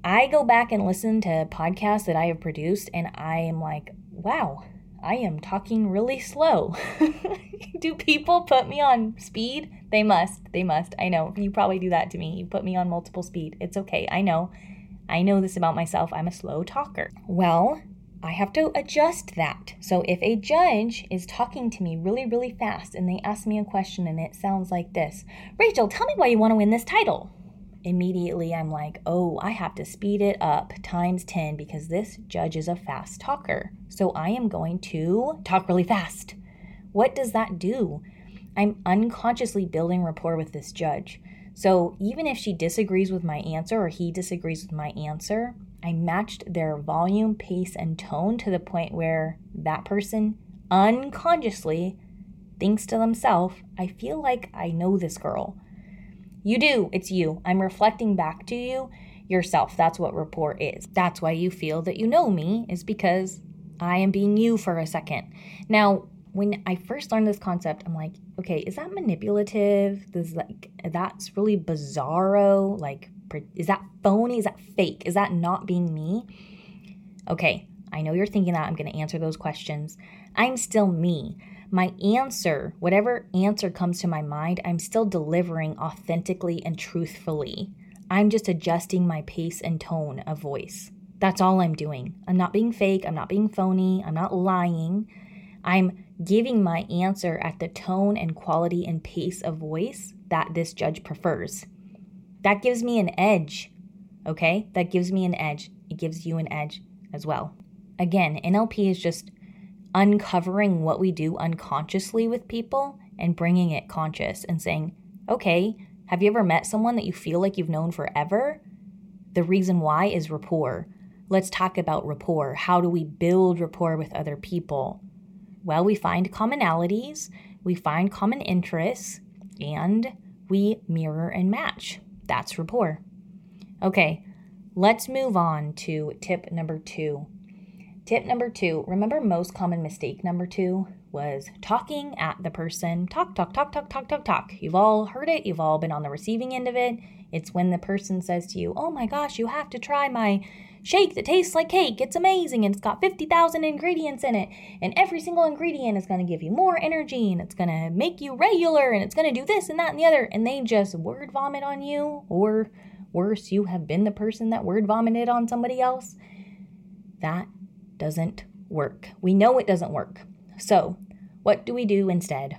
[0.03, 3.91] I go back and listen to podcasts that I have produced, and I am like,
[4.11, 4.63] wow,
[5.03, 6.75] I am talking really slow.
[7.79, 9.71] do people put me on speed?
[9.91, 10.51] They must.
[10.53, 10.95] They must.
[10.99, 11.33] I know.
[11.35, 12.35] You probably do that to me.
[12.37, 13.57] You put me on multiple speed.
[13.59, 14.07] It's okay.
[14.11, 14.51] I know.
[15.09, 16.11] I know this about myself.
[16.11, 17.11] I'm a slow talker.
[17.27, 17.81] Well,
[18.27, 19.75] I have to adjust that.
[19.79, 23.57] So if a judge is talking to me really, really fast and they ask me
[23.57, 25.23] a question and it sounds like this
[25.57, 27.31] Rachel, tell me why you want to win this title.
[27.85, 32.57] Immediately, I'm like, oh, I have to speed it up times 10 because this judge
[32.57, 33.71] is a fast talker.
[33.87, 36.35] So I am going to talk really fast.
[36.91, 38.01] What does that do?
[38.57, 41.21] I'm unconsciously building rapport with this judge.
[41.53, 45.93] So even if she disagrees with my answer or he disagrees with my answer, I
[45.93, 50.37] matched their volume, pace, and tone to the point where that person
[50.69, 51.97] unconsciously
[52.59, 55.57] thinks to themselves, I feel like I know this girl.
[56.43, 57.41] You do, it's you.
[57.45, 58.89] I'm reflecting back to you
[59.27, 59.75] yourself.
[59.77, 60.87] That's what rapport is.
[60.93, 63.41] That's why you feel that you know me, is because
[63.79, 65.31] I am being you for a second.
[65.69, 70.11] Now, when I first learned this concept, I'm like, okay, is that manipulative?
[70.11, 72.79] This like that's really bizarro.
[72.79, 73.09] Like,
[73.55, 74.39] is that phony?
[74.39, 75.03] Is that fake?
[75.05, 76.25] Is that not being me?
[77.29, 78.67] Okay, I know you're thinking that.
[78.67, 79.97] I'm going to answer those questions.
[80.35, 81.37] I'm still me.
[81.69, 87.71] My answer, whatever answer comes to my mind, I'm still delivering authentically and truthfully.
[88.09, 90.91] I'm just adjusting my pace and tone of voice.
[91.19, 92.15] That's all I'm doing.
[92.27, 93.03] I'm not being fake.
[93.05, 94.03] I'm not being phony.
[94.05, 95.09] I'm not lying.
[95.63, 100.73] I'm giving my answer at the tone and quality and pace of voice that this
[100.73, 101.65] judge prefers.
[102.41, 103.71] That gives me an edge,
[104.25, 104.67] okay?
[104.73, 105.69] That gives me an edge.
[105.89, 106.81] It gives you an edge
[107.13, 107.55] as well.
[107.99, 109.31] Again, NLP is just
[109.93, 114.95] uncovering what we do unconsciously with people and bringing it conscious and saying,
[115.29, 115.75] okay,
[116.07, 118.61] have you ever met someone that you feel like you've known forever?
[119.33, 120.87] The reason why is rapport.
[121.29, 122.53] Let's talk about rapport.
[122.53, 125.01] How do we build rapport with other people?
[125.67, 127.29] Well, we find commonalities,
[127.61, 129.19] we find common interests,
[129.59, 130.13] and
[130.47, 131.99] we mirror and match.
[132.25, 133.01] That's rapport.
[133.83, 134.23] Okay,
[134.75, 137.27] let's move on to tip number two.
[138.05, 143.05] Tip number two remember, most common mistake number two was talking at the person.
[143.05, 144.53] Talk, talk, talk, talk, talk, talk, talk.
[144.61, 146.97] You've all heard it, you've all been on the receiving end of it.
[147.33, 150.45] It's when the person says to you, Oh my gosh, you have to try my
[150.87, 151.99] shake that tastes like cake.
[151.99, 154.47] It's amazing and it's got 50,000 ingredients in it.
[154.81, 157.89] And every single ingredient is going to give you more energy and it's going to
[157.89, 160.29] make you regular and it's going to do this and that and the other.
[160.31, 162.23] And they just word vomit on you.
[162.29, 162.71] Or
[163.11, 166.15] worse, you have been the person that word vomited on somebody else.
[167.21, 167.47] That
[167.97, 169.09] doesn't work.
[169.21, 170.21] We know it doesn't work.
[170.57, 170.97] So,
[171.43, 172.57] what do we do instead?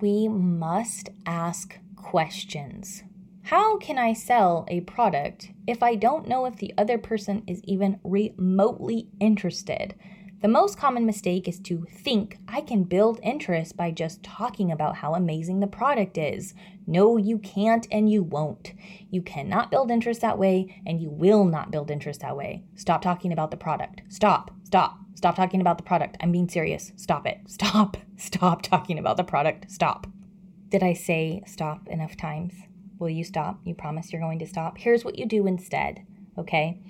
[0.00, 3.02] We must ask questions.
[3.46, 7.62] How can I sell a product if I don't know if the other person is
[7.62, 9.94] even remotely interested?
[10.42, 14.96] The most common mistake is to think I can build interest by just talking about
[14.96, 16.54] how amazing the product is.
[16.88, 18.72] No, you can't and you won't.
[19.12, 22.64] You cannot build interest that way and you will not build interest that way.
[22.74, 24.02] Stop talking about the product.
[24.08, 26.16] Stop, stop, stop talking about the product.
[26.20, 26.90] I'm being serious.
[26.96, 27.42] Stop it.
[27.46, 29.70] Stop, stop talking about the product.
[29.70, 30.08] Stop.
[30.68, 32.54] Did I say stop enough times?
[32.98, 33.60] Will you stop?
[33.64, 34.78] You promise you're going to stop?
[34.78, 36.06] Here's what you do instead,
[36.38, 36.80] okay?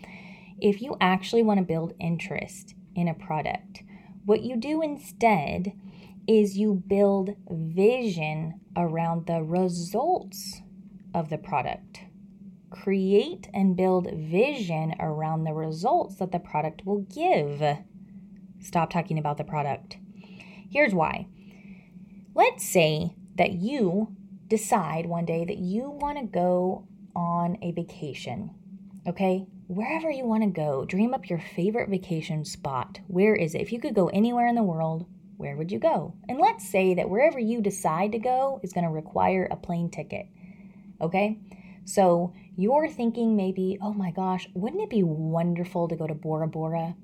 [0.59, 3.83] If you actually want to build interest in a product,
[4.25, 5.73] what you do instead
[6.27, 10.63] is you build vision around the results
[11.15, 12.01] of the product.
[12.71, 17.63] Create and build vision around the results that the product will give.
[18.61, 19.99] Stop talking about the product.
[20.71, 21.29] Here's why.
[22.35, 24.15] Let's say that you
[24.49, 28.51] decide one day that you want to go on a vacation.
[29.07, 29.47] Okay?
[29.69, 33.01] Wherever you want to go, dream up your favorite vacation spot.
[33.09, 33.63] Where is it?
[33.63, 35.07] If you could go anywhere in the world,
[35.37, 36.15] where would you go?
[36.29, 39.91] And let's say that wherever you decide to go is going to require a plane
[39.91, 40.27] ticket.
[41.01, 41.39] Okay?
[41.85, 46.49] So you're thinking maybe, oh my gosh, wouldn't it be wonderful to go to Bora
[46.49, 46.95] Bora?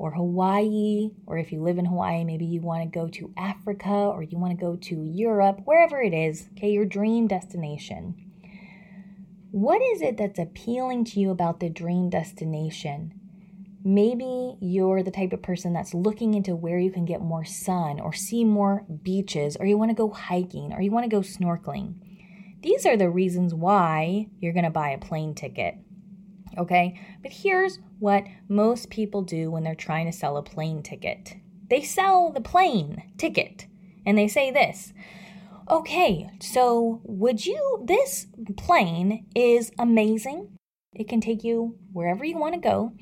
[0.00, 3.90] Or Hawaii, or if you live in Hawaii, maybe you want to go to Africa
[3.90, 8.14] or you want to go to Europe, wherever it is, okay, your dream destination.
[9.50, 13.12] What is it that's appealing to you about the dream destination?
[13.84, 18.00] Maybe you're the type of person that's looking into where you can get more sun
[18.00, 21.20] or see more beaches, or you want to go hiking or you want to go
[21.20, 21.96] snorkeling.
[22.62, 25.74] These are the reasons why you're going to buy a plane ticket.
[26.58, 31.34] Okay, but here's what most people do when they're trying to sell a plane ticket
[31.70, 33.66] they sell the plane ticket
[34.04, 34.92] and they say this
[35.70, 40.48] okay, so would you, this plane is amazing.
[40.92, 42.92] It can take you wherever you want to go.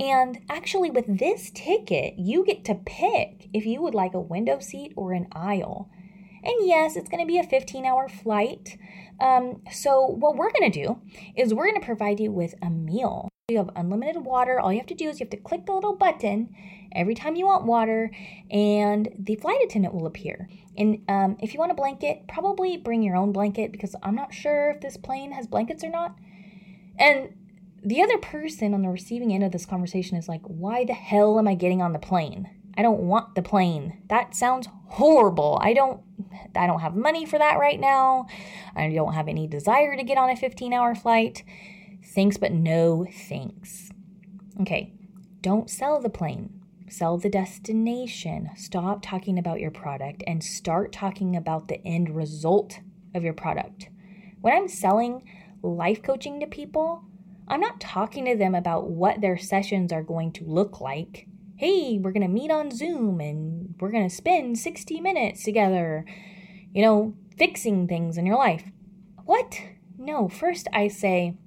[0.00, 4.58] And actually, with this ticket, you get to pick if you would like a window
[4.58, 5.88] seat or an aisle.
[6.42, 8.76] And yes, it's going to be a 15 hour flight.
[9.20, 11.00] Um, so, what we're going to do
[11.36, 13.28] is we're going to provide you with a meal.
[13.48, 14.58] You have unlimited water.
[14.58, 16.54] All you have to do is you have to click the little button
[16.92, 18.10] every time you want water,
[18.50, 20.48] and the flight attendant will appear.
[20.76, 24.34] And um, if you want a blanket, probably bring your own blanket because I'm not
[24.34, 26.16] sure if this plane has blankets or not.
[26.98, 27.34] And
[27.82, 31.38] the other person on the receiving end of this conversation is like, why the hell
[31.38, 32.50] am I getting on the plane?
[32.76, 34.02] I don't want the plane.
[34.08, 35.58] That sounds horrible.
[35.62, 36.00] I don't
[36.54, 38.26] I don't have money for that right now.
[38.74, 41.44] I don't have any desire to get on a 15-hour flight.
[42.14, 43.90] Thanks but no thanks.
[44.60, 44.92] Okay.
[45.40, 46.60] Don't sell the plane.
[46.88, 48.50] Sell the destination.
[48.56, 52.80] Stop talking about your product and start talking about the end result
[53.14, 53.88] of your product.
[54.40, 55.28] When I'm selling
[55.62, 57.04] life coaching to people,
[57.48, 61.98] I'm not talking to them about what their sessions are going to look like hey,
[61.98, 66.04] we're going to meet on Zoom and we're going to spend 60 minutes together,
[66.72, 68.64] you know, fixing things in your life.
[69.24, 69.58] What?
[69.96, 71.38] No, first I say,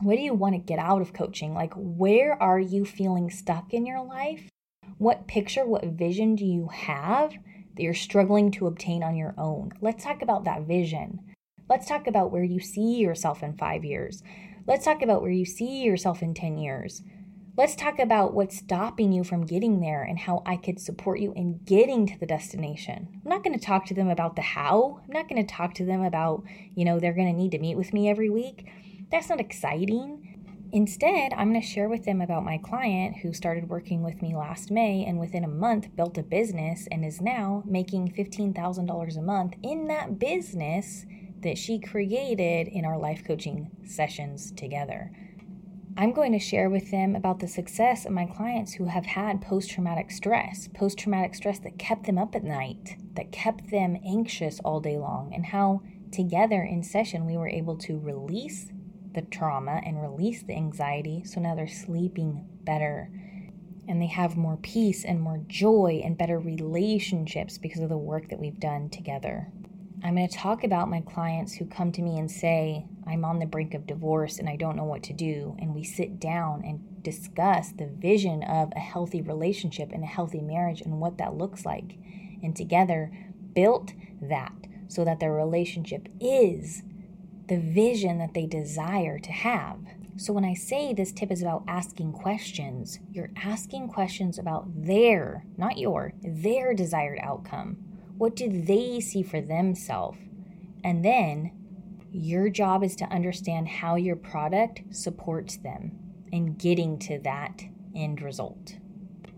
[0.00, 1.54] what do you want to get out of coaching?
[1.54, 4.50] Like, where are you feeling stuck in your life?
[4.98, 9.72] What picture, what vision do you have that you're struggling to obtain on your own?
[9.80, 11.20] Let's talk about that vision.
[11.68, 14.22] Let's talk about where you see yourself in five years.
[14.66, 17.02] Let's talk about where you see yourself in 10 years.
[17.58, 21.32] Let's talk about what's stopping you from getting there and how I could support you
[21.34, 23.08] in getting to the destination.
[23.24, 25.00] I'm not going to talk to them about the how.
[25.02, 26.42] I'm not going to talk to them about,
[26.74, 28.68] you know, they're going to need to meet with me every week.
[29.10, 30.68] That's not exciting.
[30.70, 34.36] Instead, I'm going to share with them about my client who started working with me
[34.36, 39.22] last May and within a month built a business and is now making $15,000 a
[39.22, 41.06] month in that business
[41.40, 45.10] that she created in our life coaching sessions together.
[45.98, 49.40] I'm going to share with them about the success of my clients who have had
[49.40, 53.96] post traumatic stress, post traumatic stress that kept them up at night, that kept them
[54.04, 55.80] anxious all day long, and how
[56.12, 58.66] together in session, we were able to release
[59.14, 61.24] the trauma and release the anxiety.
[61.24, 63.10] So now they're sleeping better
[63.88, 68.28] and they have more peace and more joy and better relationships because of the work
[68.28, 69.50] that we've done together.
[70.04, 73.38] I'm going to talk about my clients who come to me and say, I'm on
[73.38, 75.56] the brink of divorce and I don't know what to do.
[75.58, 80.40] And we sit down and discuss the vision of a healthy relationship and a healthy
[80.40, 81.96] marriage and what that looks like.
[82.42, 83.10] And together
[83.54, 84.52] built that
[84.88, 86.82] so that their relationship is
[87.48, 89.78] the vision that they desire to have.
[90.18, 95.44] So, when I say this tip is about asking questions, you're asking questions about their,
[95.58, 97.85] not your, their desired outcome.
[98.18, 100.18] What do they see for themselves?
[100.82, 101.52] And then
[102.12, 105.92] your job is to understand how your product supports them
[106.32, 107.62] in getting to that
[107.94, 108.76] end result.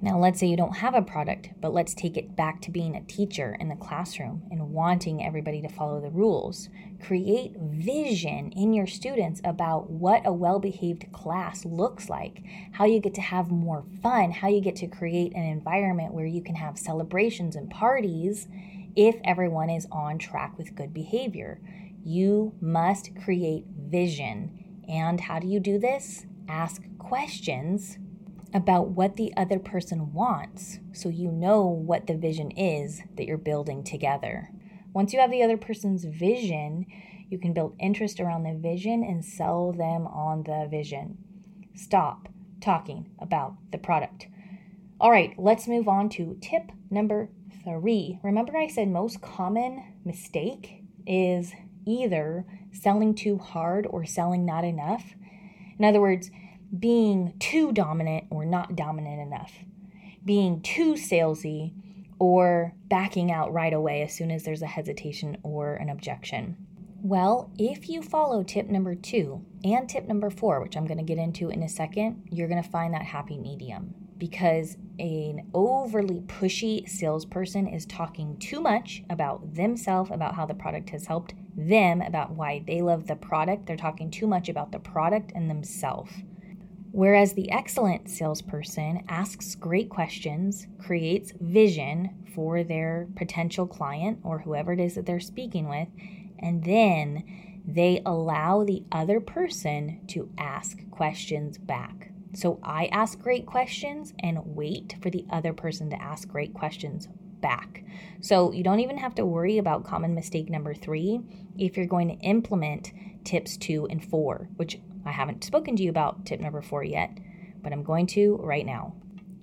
[0.00, 2.94] Now, let's say you don't have a product, but let's take it back to being
[2.94, 6.68] a teacher in the classroom and wanting everybody to follow the rules.
[7.00, 12.42] Create vision in your students about what a well behaved class looks like,
[12.72, 16.26] how you get to have more fun, how you get to create an environment where
[16.26, 18.48] you can have celebrations and parties
[18.96, 21.60] if everyone is on track with good behavior.
[22.04, 24.82] You must create vision.
[24.88, 26.26] And how do you do this?
[26.48, 27.98] Ask questions
[28.54, 33.36] about what the other person wants so you know what the vision is that you're
[33.36, 34.50] building together.
[34.92, 36.86] Once you have the other person's vision,
[37.28, 41.18] you can build interest around the vision and sell them on the vision.
[41.74, 42.28] Stop
[42.60, 44.28] talking about the product.
[45.00, 47.28] All right, let's move on to tip number
[47.64, 48.18] three.
[48.22, 51.52] Remember, I said most common mistake is
[51.86, 55.14] either selling too hard or selling not enough.
[55.78, 56.30] In other words,
[56.76, 59.52] being too dominant or not dominant enough,
[60.24, 61.72] being too salesy
[62.18, 66.56] or backing out right away as soon as there's a hesitation or an objection.
[67.00, 71.04] Well, if you follow tip number two and tip number four, which I'm going to
[71.04, 76.20] get into in a second, you're going to find that happy medium because an overly
[76.22, 82.02] pushy salesperson is talking too much about themselves, about how the product has helped them,
[82.02, 83.66] about why they love the product.
[83.66, 86.10] They're talking too much about the product and themselves.
[86.90, 94.72] Whereas the excellent salesperson asks great questions, creates vision for their potential client or whoever
[94.72, 95.88] it is that they're speaking with,
[96.38, 97.24] and then
[97.66, 102.10] they allow the other person to ask questions back.
[102.34, 107.08] So I ask great questions and wait for the other person to ask great questions
[107.40, 107.84] back.
[108.20, 111.20] So you don't even have to worry about common mistake number three
[111.56, 112.92] if you're going to implement
[113.24, 117.18] tips two and four, which I haven't spoken to you about tip number four yet,
[117.62, 118.94] but I'm going to right now.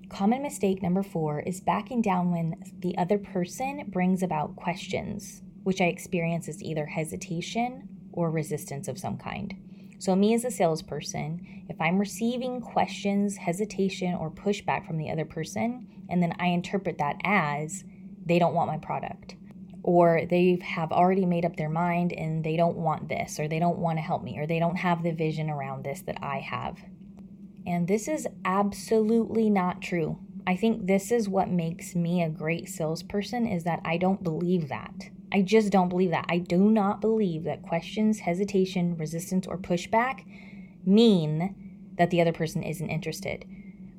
[0.08, 5.80] Common mistake number four is backing down when the other person brings about questions, which
[5.80, 9.54] I experience as either hesitation or resistance of some kind.
[9.98, 15.24] So, me as a salesperson, if I'm receiving questions, hesitation, or pushback from the other
[15.24, 17.84] person, and then I interpret that as
[18.24, 19.36] they don't want my product,
[19.86, 23.60] or they have already made up their mind and they don't want this, or they
[23.60, 26.40] don't want to help me, or they don't have the vision around this that I
[26.40, 26.76] have.
[27.64, 30.18] And this is absolutely not true.
[30.44, 34.68] I think this is what makes me a great salesperson is that I don't believe
[34.68, 35.08] that.
[35.32, 36.26] I just don't believe that.
[36.28, 40.24] I do not believe that questions, hesitation, resistance, or pushback
[40.84, 41.54] mean
[41.96, 43.44] that the other person isn't interested.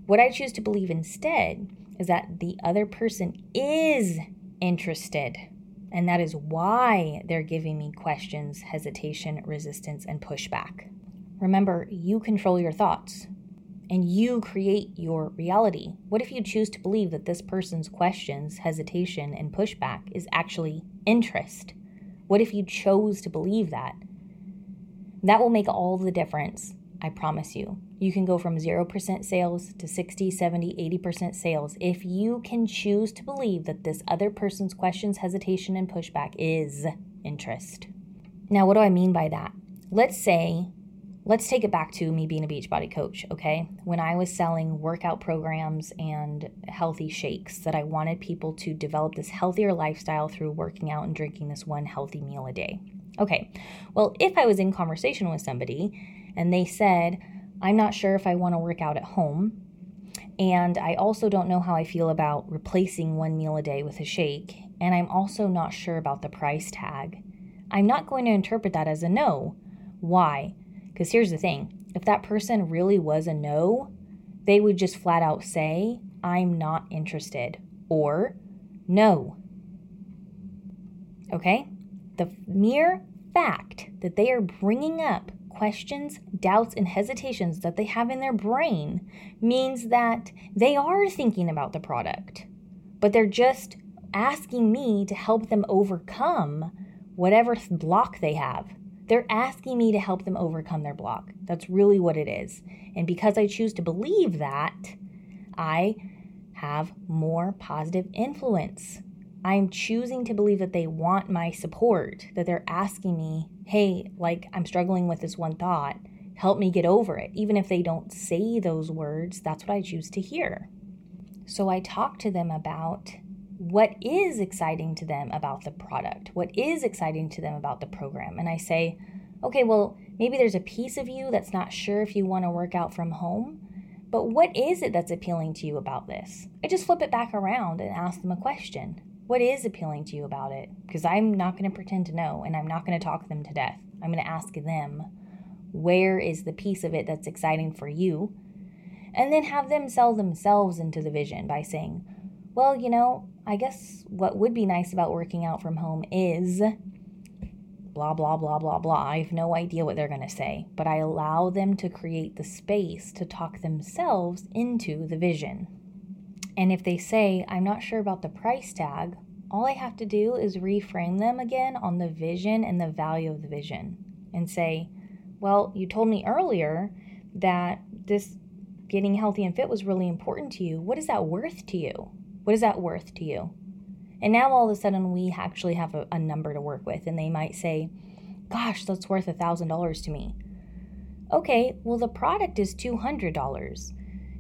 [0.05, 4.19] What I choose to believe instead is that the other person is
[4.59, 5.37] interested.
[5.91, 10.89] And that is why they're giving me questions, hesitation, resistance, and pushback.
[11.39, 13.27] Remember, you control your thoughts
[13.89, 15.93] and you create your reality.
[16.09, 20.83] What if you choose to believe that this person's questions, hesitation, and pushback is actually
[21.05, 21.73] interest?
[22.27, 23.95] What if you chose to believe that?
[25.23, 27.79] That will make all the difference, I promise you.
[27.99, 33.11] You can go from 0% sales to 60, 70, 80% sales if you can choose
[33.13, 36.85] to believe that this other person's questions, hesitation, and pushback is
[37.23, 37.87] interest.
[38.49, 39.51] Now, what do I mean by that?
[39.91, 40.67] Let's say,
[41.25, 43.67] let's take it back to me being a Beachbody coach, okay?
[43.83, 49.15] When I was selling workout programs and healthy shakes, that I wanted people to develop
[49.15, 52.79] this healthier lifestyle through working out and drinking this one healthy meal a day.
[53.19, 53.51] Okay,
[53.93, 57.17] well, if I was in conversation with somebody and they said,
[57.61, 59.63] I'm not sure if I want to work out at home.
[60.39, 63.99] And I also don't know how I feel about replacing one meal a day with
[63.99, 64.55] a shake.
[64.79, 67.23] And I'm also not sure about the price tag.
[67.71, 69.55] I'm not going to interpret that as a no.
[69.99, 70.53] Why?
[70.93, 73.91] Because here's the thing if that person really was a no,
[74.43, 77.57] they would just flat out say, I'm not interested,
[77.89, 78.35] or
[78.87, 79.37] no.
[81.33, 81.67] Okay?
[82.17, 88.11] The mere fact that they are bringing up questions, doubts, and hesitations that they have
[88.11, 89.09] in their brain
[89.41, 92.45] means that they are thinking about the product,
[92.99, 93.75] but they're just
[94.13, 96.71] asking me to help them overcome
[97.15, 98.67] whatever block they have.
[99.07, 101.31] They're asking me to help them overcome their block.
[101.43, 102.61] That's really what it is.
[102.95, 104.75] And because I choose to believe that,
[105.57, 105.95] I
[106.53, 108.99] have more positive influence.
[109.43, 114.47] I'm choosing to believe that they want my support, that they're asking me, hey, like
[114.53, 115.97] I'm struggling with this one thought,
[116.35, 117.31] help me get over it.
[117.33, 120.69] Even if they don't say those words, that's what I choose to hear.
[121.45, 123.11] So I talk to them about
[123.57, 127.87] what is exciting to them about the product, what is exciting to them about the
[127.87, 128.39] program.
[128.39, 128.97] And I say,
[129.43, 132.49] okay, well, maybe there's a piece of you that's not sure if you want to
[132.49, 133.59] work out from home,
[134.09, 136.47] but what is it that's appealing to you about this?
[136.63, 139.01] I just flip it back around and ask them a question.
[139.27, 140.69] What is appealing to you about it?
[140.85, 143.43] Because I'm not going to pretend to know and I'm not going to talk them
[143.43, 143.77] to death.
[144.01, 145.03] I'm going to ask them,
[145.73, 148.33] where is the piece of it that's exciting for you?
[149.13, 152.05] And then have them sell themselves into the vision by saying,
[152.55, 156.61] well, you know, I guess what would be nice about working out from home is
[157.81, 159.09] blah, blah, blah, blah, blah.
[159.09, 162.37] I have no idea what they're going to say, but I allow them to create
[162.37, 165.67] the space to talk themselves into the vision.
[166.57, 169.15] And if they say, I'm not sure about the price tag,
[169.51, 173.31] all I have to do is reframe them again on the vision and the value
[173.31, 173.97] of the vision
[174.33, 174.89] and say,
[175.39, 176.91] Well, you told me earlier
[177.35, 178.35] that this
[178.87, 180.81] getting healthy and fit was really important to you.
[180.81, 182.11] What is that worth to you?
[182.43, 183.53] What is that worth to you?
[184.21, 187.05] And now all of a sudden we actually have a, a number to work with,
[187.05, 187.89] and they might say,
[188.49, 190.33] Gosh, that's worth a $1,000 to me.
[191.31, 193.93] Okay, well, the product is $200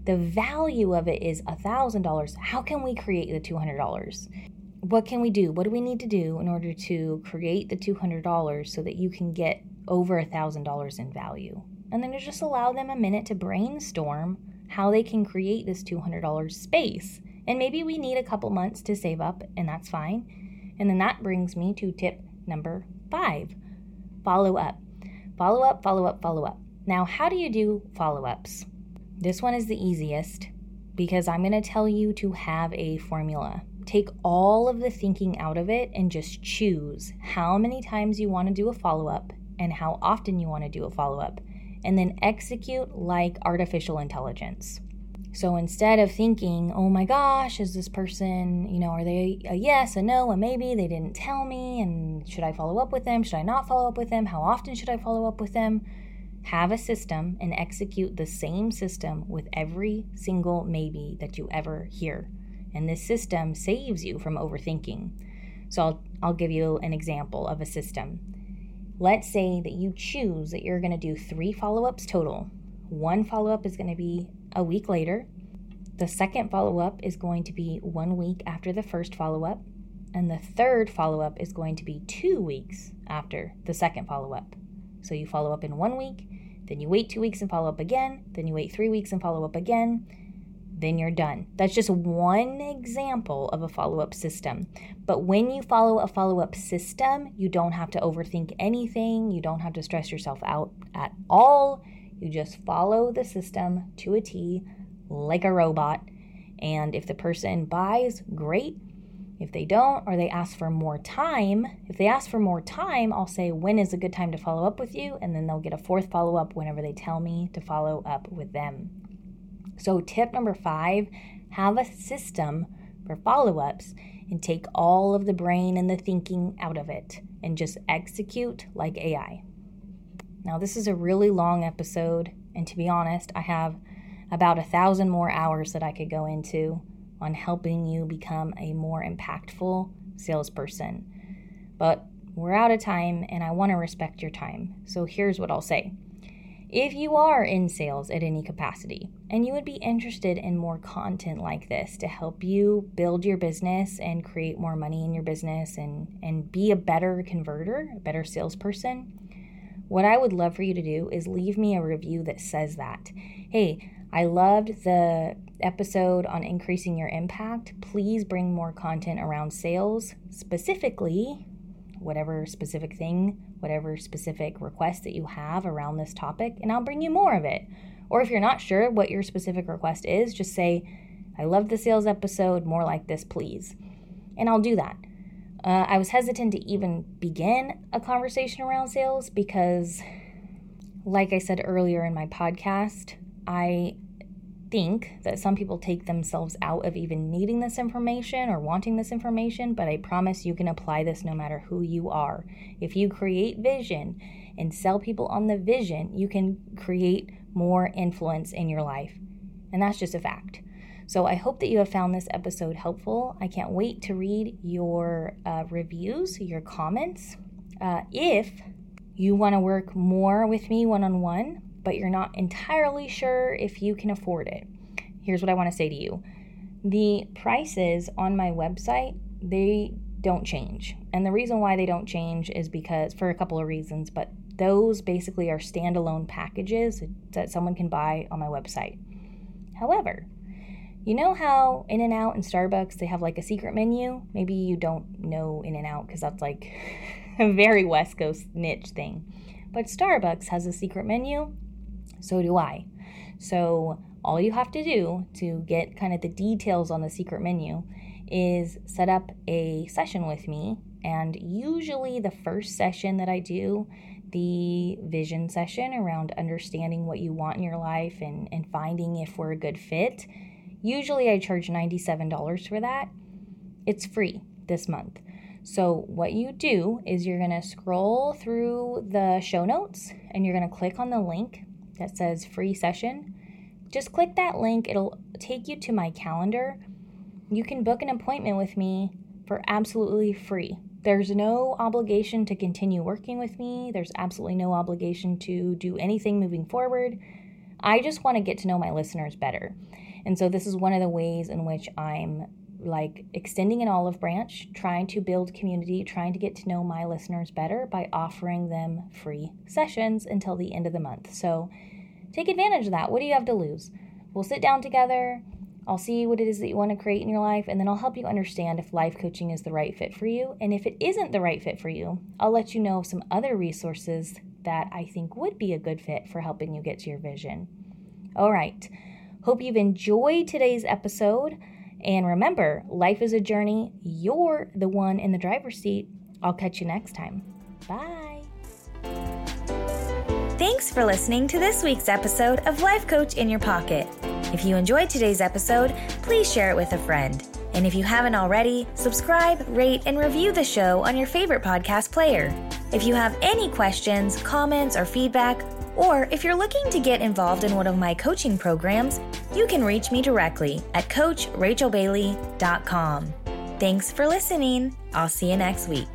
[0.07, 2.37] the value of it is $1,000.
[2.37, 4.29] How can we create the $200?
[4.79, 5.51] What can we do?
[5.51, 9.09] What do we need to do in order to create the $200 so that you
[9.09, 11.61] can get over $1,000 in value?
[11.91, 14.37] And then just allow them a minute to brainstorm
[14.69, 17.19] how they can create this $200 space.
[17.45, 20.73] And maybe we need a couple months to save up, and that's fine.
[20.79, 23.53] And then that brings me to tip number five
[24.23, 24.79] follow up.
[25.37, 26.59] Follow up, follow up, follow up.
[26.85, 28.65] Now, how do you do follow ups?
[29.19, 30.47] This one is the easiest
[30.93, 33.63] because I'm going to tell you to have a formula.
[33.85, 38.29] Take all of the thinking out of it and just choose how many times you
[38.29, 41.19] want to do a follow up and how often you want to do a follow
[41.19, 41.41] up,
[41.83, 44.81] and then execute like artificial intelligence.
[45.33, 49.55] So instead of thinking, oh my gosh, is this person, you know, are they a
[49.55, 53.05] yes, a no, a maybe, they didn't tell me, and should I follow up with
[53.05, 53.23] them?
[53.23, 54.27] Should I not follow up with them?
[54.27, 55.85] How often should I follow up with them?
[56.47, 61.87] Have a system and execute the same system with every single maybe that you ever
[61.91, 62.29] hear.
[62.73, 65.11] And this system saves you from overthinking.
[65.69, 68.19] So I'll, I'll give you an example of a system.
[68.99, 72.49] Let's say that you choose that you're going to do three follow ups total.
[72.89, 75.27] One follow up is going to be a week later.
[75.97, 79.61] The second follow up is going to be one week after the first follow up.
[80.13, 84.33] And the third follow up is going to be two weeks after the second follow
[84.33, 84.55] up.
[85.01, 86.27] So you follow up in one week,
[86.67, 89.21] then you wait two weeks and follow up again, then you wait three weeks and
[89.21, 90.05] follow up again,
[90.79, 91.47] then you're done.
[91.55, 94.67] That's just one example of a follow up system.
[95.05, 99.41] But when you follow a follow up system, you don't have to overthink anything, you
[99.41, 101.83] don't have to stress yourself out at all.
[102.19, 104.63] You just follow the system to a T
[105.09, 106.01] like a robot.
[106.59, 108.77] And if the person buys, great.
[109.39, 113.13] If they don't, or they ask for more time, if they ask for more time,
[113.13, 115.17] I'll say, When is a good time to follow up with you?
[115.21, 118.31] And then they'll get a fourth follow up whenever they tell me to follow up
[118.31, 118.89] with them.
[119.77, 121.07] So, tip number five
[121.51, 122.65] have a system
[123.05, 123.93] for follow ups
[124.29, 128.65] and take all of the brain and the thinking out of it and just execute
[128.73, 129.43] like AI.
[130.43, 133.75] Now, this is a really long episode, and to be honest, I have
[134.31, 136.81] about a thousand more hours that I could go into
[137.21, 141.05] on helping you become a more impactful salesperson.
[141.77, 142.05] But
[142.35, 144.75] we're out of time and I want to respect your time.
[144.85, 145.93] So here's what I'll say.
[146.69, 150.77] If you are in sales at any capacity and you would be interested in more
[150.77, 155.23] content like this to help you build your business and create more money in your
[155.23, 159.13] business and, and be a better converter, a better salesperson,
[159.87, 162.75] what I would love for you to do is leave me a review that says
[162.75, 163.11] that.
[163.49, 167.73] Hey, I loved the episode on increasing your impact.
[167.81, 171.45] Please bring more content around sales, specifically,
[171.99, 177.01] whatever specific thing, whatever specific request that you have around this topic, and I'll bring
[177.01, 177.63] you more of it.
[178.09, 180.83] Or if you're not sure what your specific request is, just say,
[181.37, 183.75] I love the sales episode, more like this, please.
[184.37, 184.95] And I'll do that.
[185.63, 190.01] Uh, I was hesitant to even begin a conversation around sales because,
[191.03, 193.15] like I said earlier in my podcast,
[193.47, 193.95] I
[194.69, 199.11] think that some people take themselves out of even needing this information or wanting this
[199.11, 202.43] information, but I promise you can apply this no matter who you are.
[202.81, 204.21] If you create vision
[204.57, 209.13] and sell people on the vision, you can create more influence in your life.
[209.71, 210.61] And that's just a fact.
[211.07, 213.37] So I hope that you have found this episode helpful.
[213.39, 217.37] I can't wait to read your uh, reviews, your comments.
[217.79, 218.51] Uh, if
[219.15, 223.53] you want to work more with me one on one, but you're not entirely sure
[223.53, 224.67] if you can afford it,
[225.21, 226.21] here's what I want to say to you.
[226.83, 230.97] The prices on my website, they don't change.
[231.13, 234.33] And the reason why they don't change is because, for a couple of reasons, but
[234.57, 238.99] those basically are standalone packages that someone can buy on my website.
[239.79, 240.25] However,
[241.05, 244.23] you know how In N Out and Starbucks they have like a secret menu?
[244.33, 246.69] Maybe you don't know In N Out because that's like
[247.39, 249.23] a very West Coast niche thing.
[249.71, 251.53] But Starbucks has a secret menu,
[252.19, 252.85] so do I.
[253.39, 257.41] So all you have to do to get kind of the details on the secret
[257.41, 257.83] menu
[258.29, 260.77] is set up a session with me.
[261.03, 263.87] And usually, the first session that I do,
[264.31, 269.37] the vision session around understanding what you want in your life and, and finding if
[269.37, 270.25] we're a good fit,
[270.81, 273.09] Usually I charge $97 for that.
[273.85, 275.19] It's free this month.
[275.63, 280.57] So, what you do is you're going to scroll through the show notes and you're
[280.57, 281.63] going to click on the link
[281.99, 283.33] that says free session.
[283.89, 286.77] Just click that link, it'll take you to my calendar.
[287.49, 289.11] You can book an appointment with me
[289.47, 290.77] for absolutely free.
[291.03, 296.39] There's no obligation to continue working with me, there's absolutely no obligation to do anything
[296.39, 297.17] moving forward.
[297.79, 299.73] I just want to get to know my listeners better.
[300.25, 302.47] And so this is one of the ways in which I'm
[302.79, 307.05] like extending an olive branch, trying to build community, trying to get to know my
[307.05, 311.33] listeners better by offering them free sessions until the end of the month.
[311.33, 311.69] So
[312.33, 313.11] take advantage of that.
[313.11, 313.91] What do you have to lose?
[314.33, 315.41] We'll sit down together.
[315.87, 317.87] I'll see what it is that you want to create in your life, and then
[317.87, 320.57] I'll help you understand if life coaching is the right fit for you.
[320.59, 323.55] And if it isn't the right fit for you, I'll let you know some other
[323.55, 327.19] resources that I think would be a good fit for helping you get to your
[327.19, 327.69] vision.
[328.35, 328.89] All right.
[329.43, 331.57] Hope you've enjoyed today's episode.
[332.03, 333.91] And remember, life is a journey.
[334.03, 336.09] You're the one in the driver's seat.
[336.43, 337.43] I'll catch you next time.
[337.87, 338.43] Bye.
[340.57, 344.07] Thanks for listening to this week's episode of Life Coach in Your Pocket.
[344.53, 345.93] If you enjoyed today's episode,
[346.23, 347.45] please share it with a friend.
[347.73, 352.11] And if you haven't already, subscribe, rate, and review the show on your favorite podcast
[352.11, 352.53] player.
[352.91, 355.61] If you have any questions, comments, or feedback,
[355.97, 359.19] or if you're looking to get involved in one of my coaching programs,
[359.53, 363.33] you can reach me directly at CoachRachelBailey.com.
[363.79, 364.95] Thanks for listening.
[365.13, 366.07] I'll see you next week.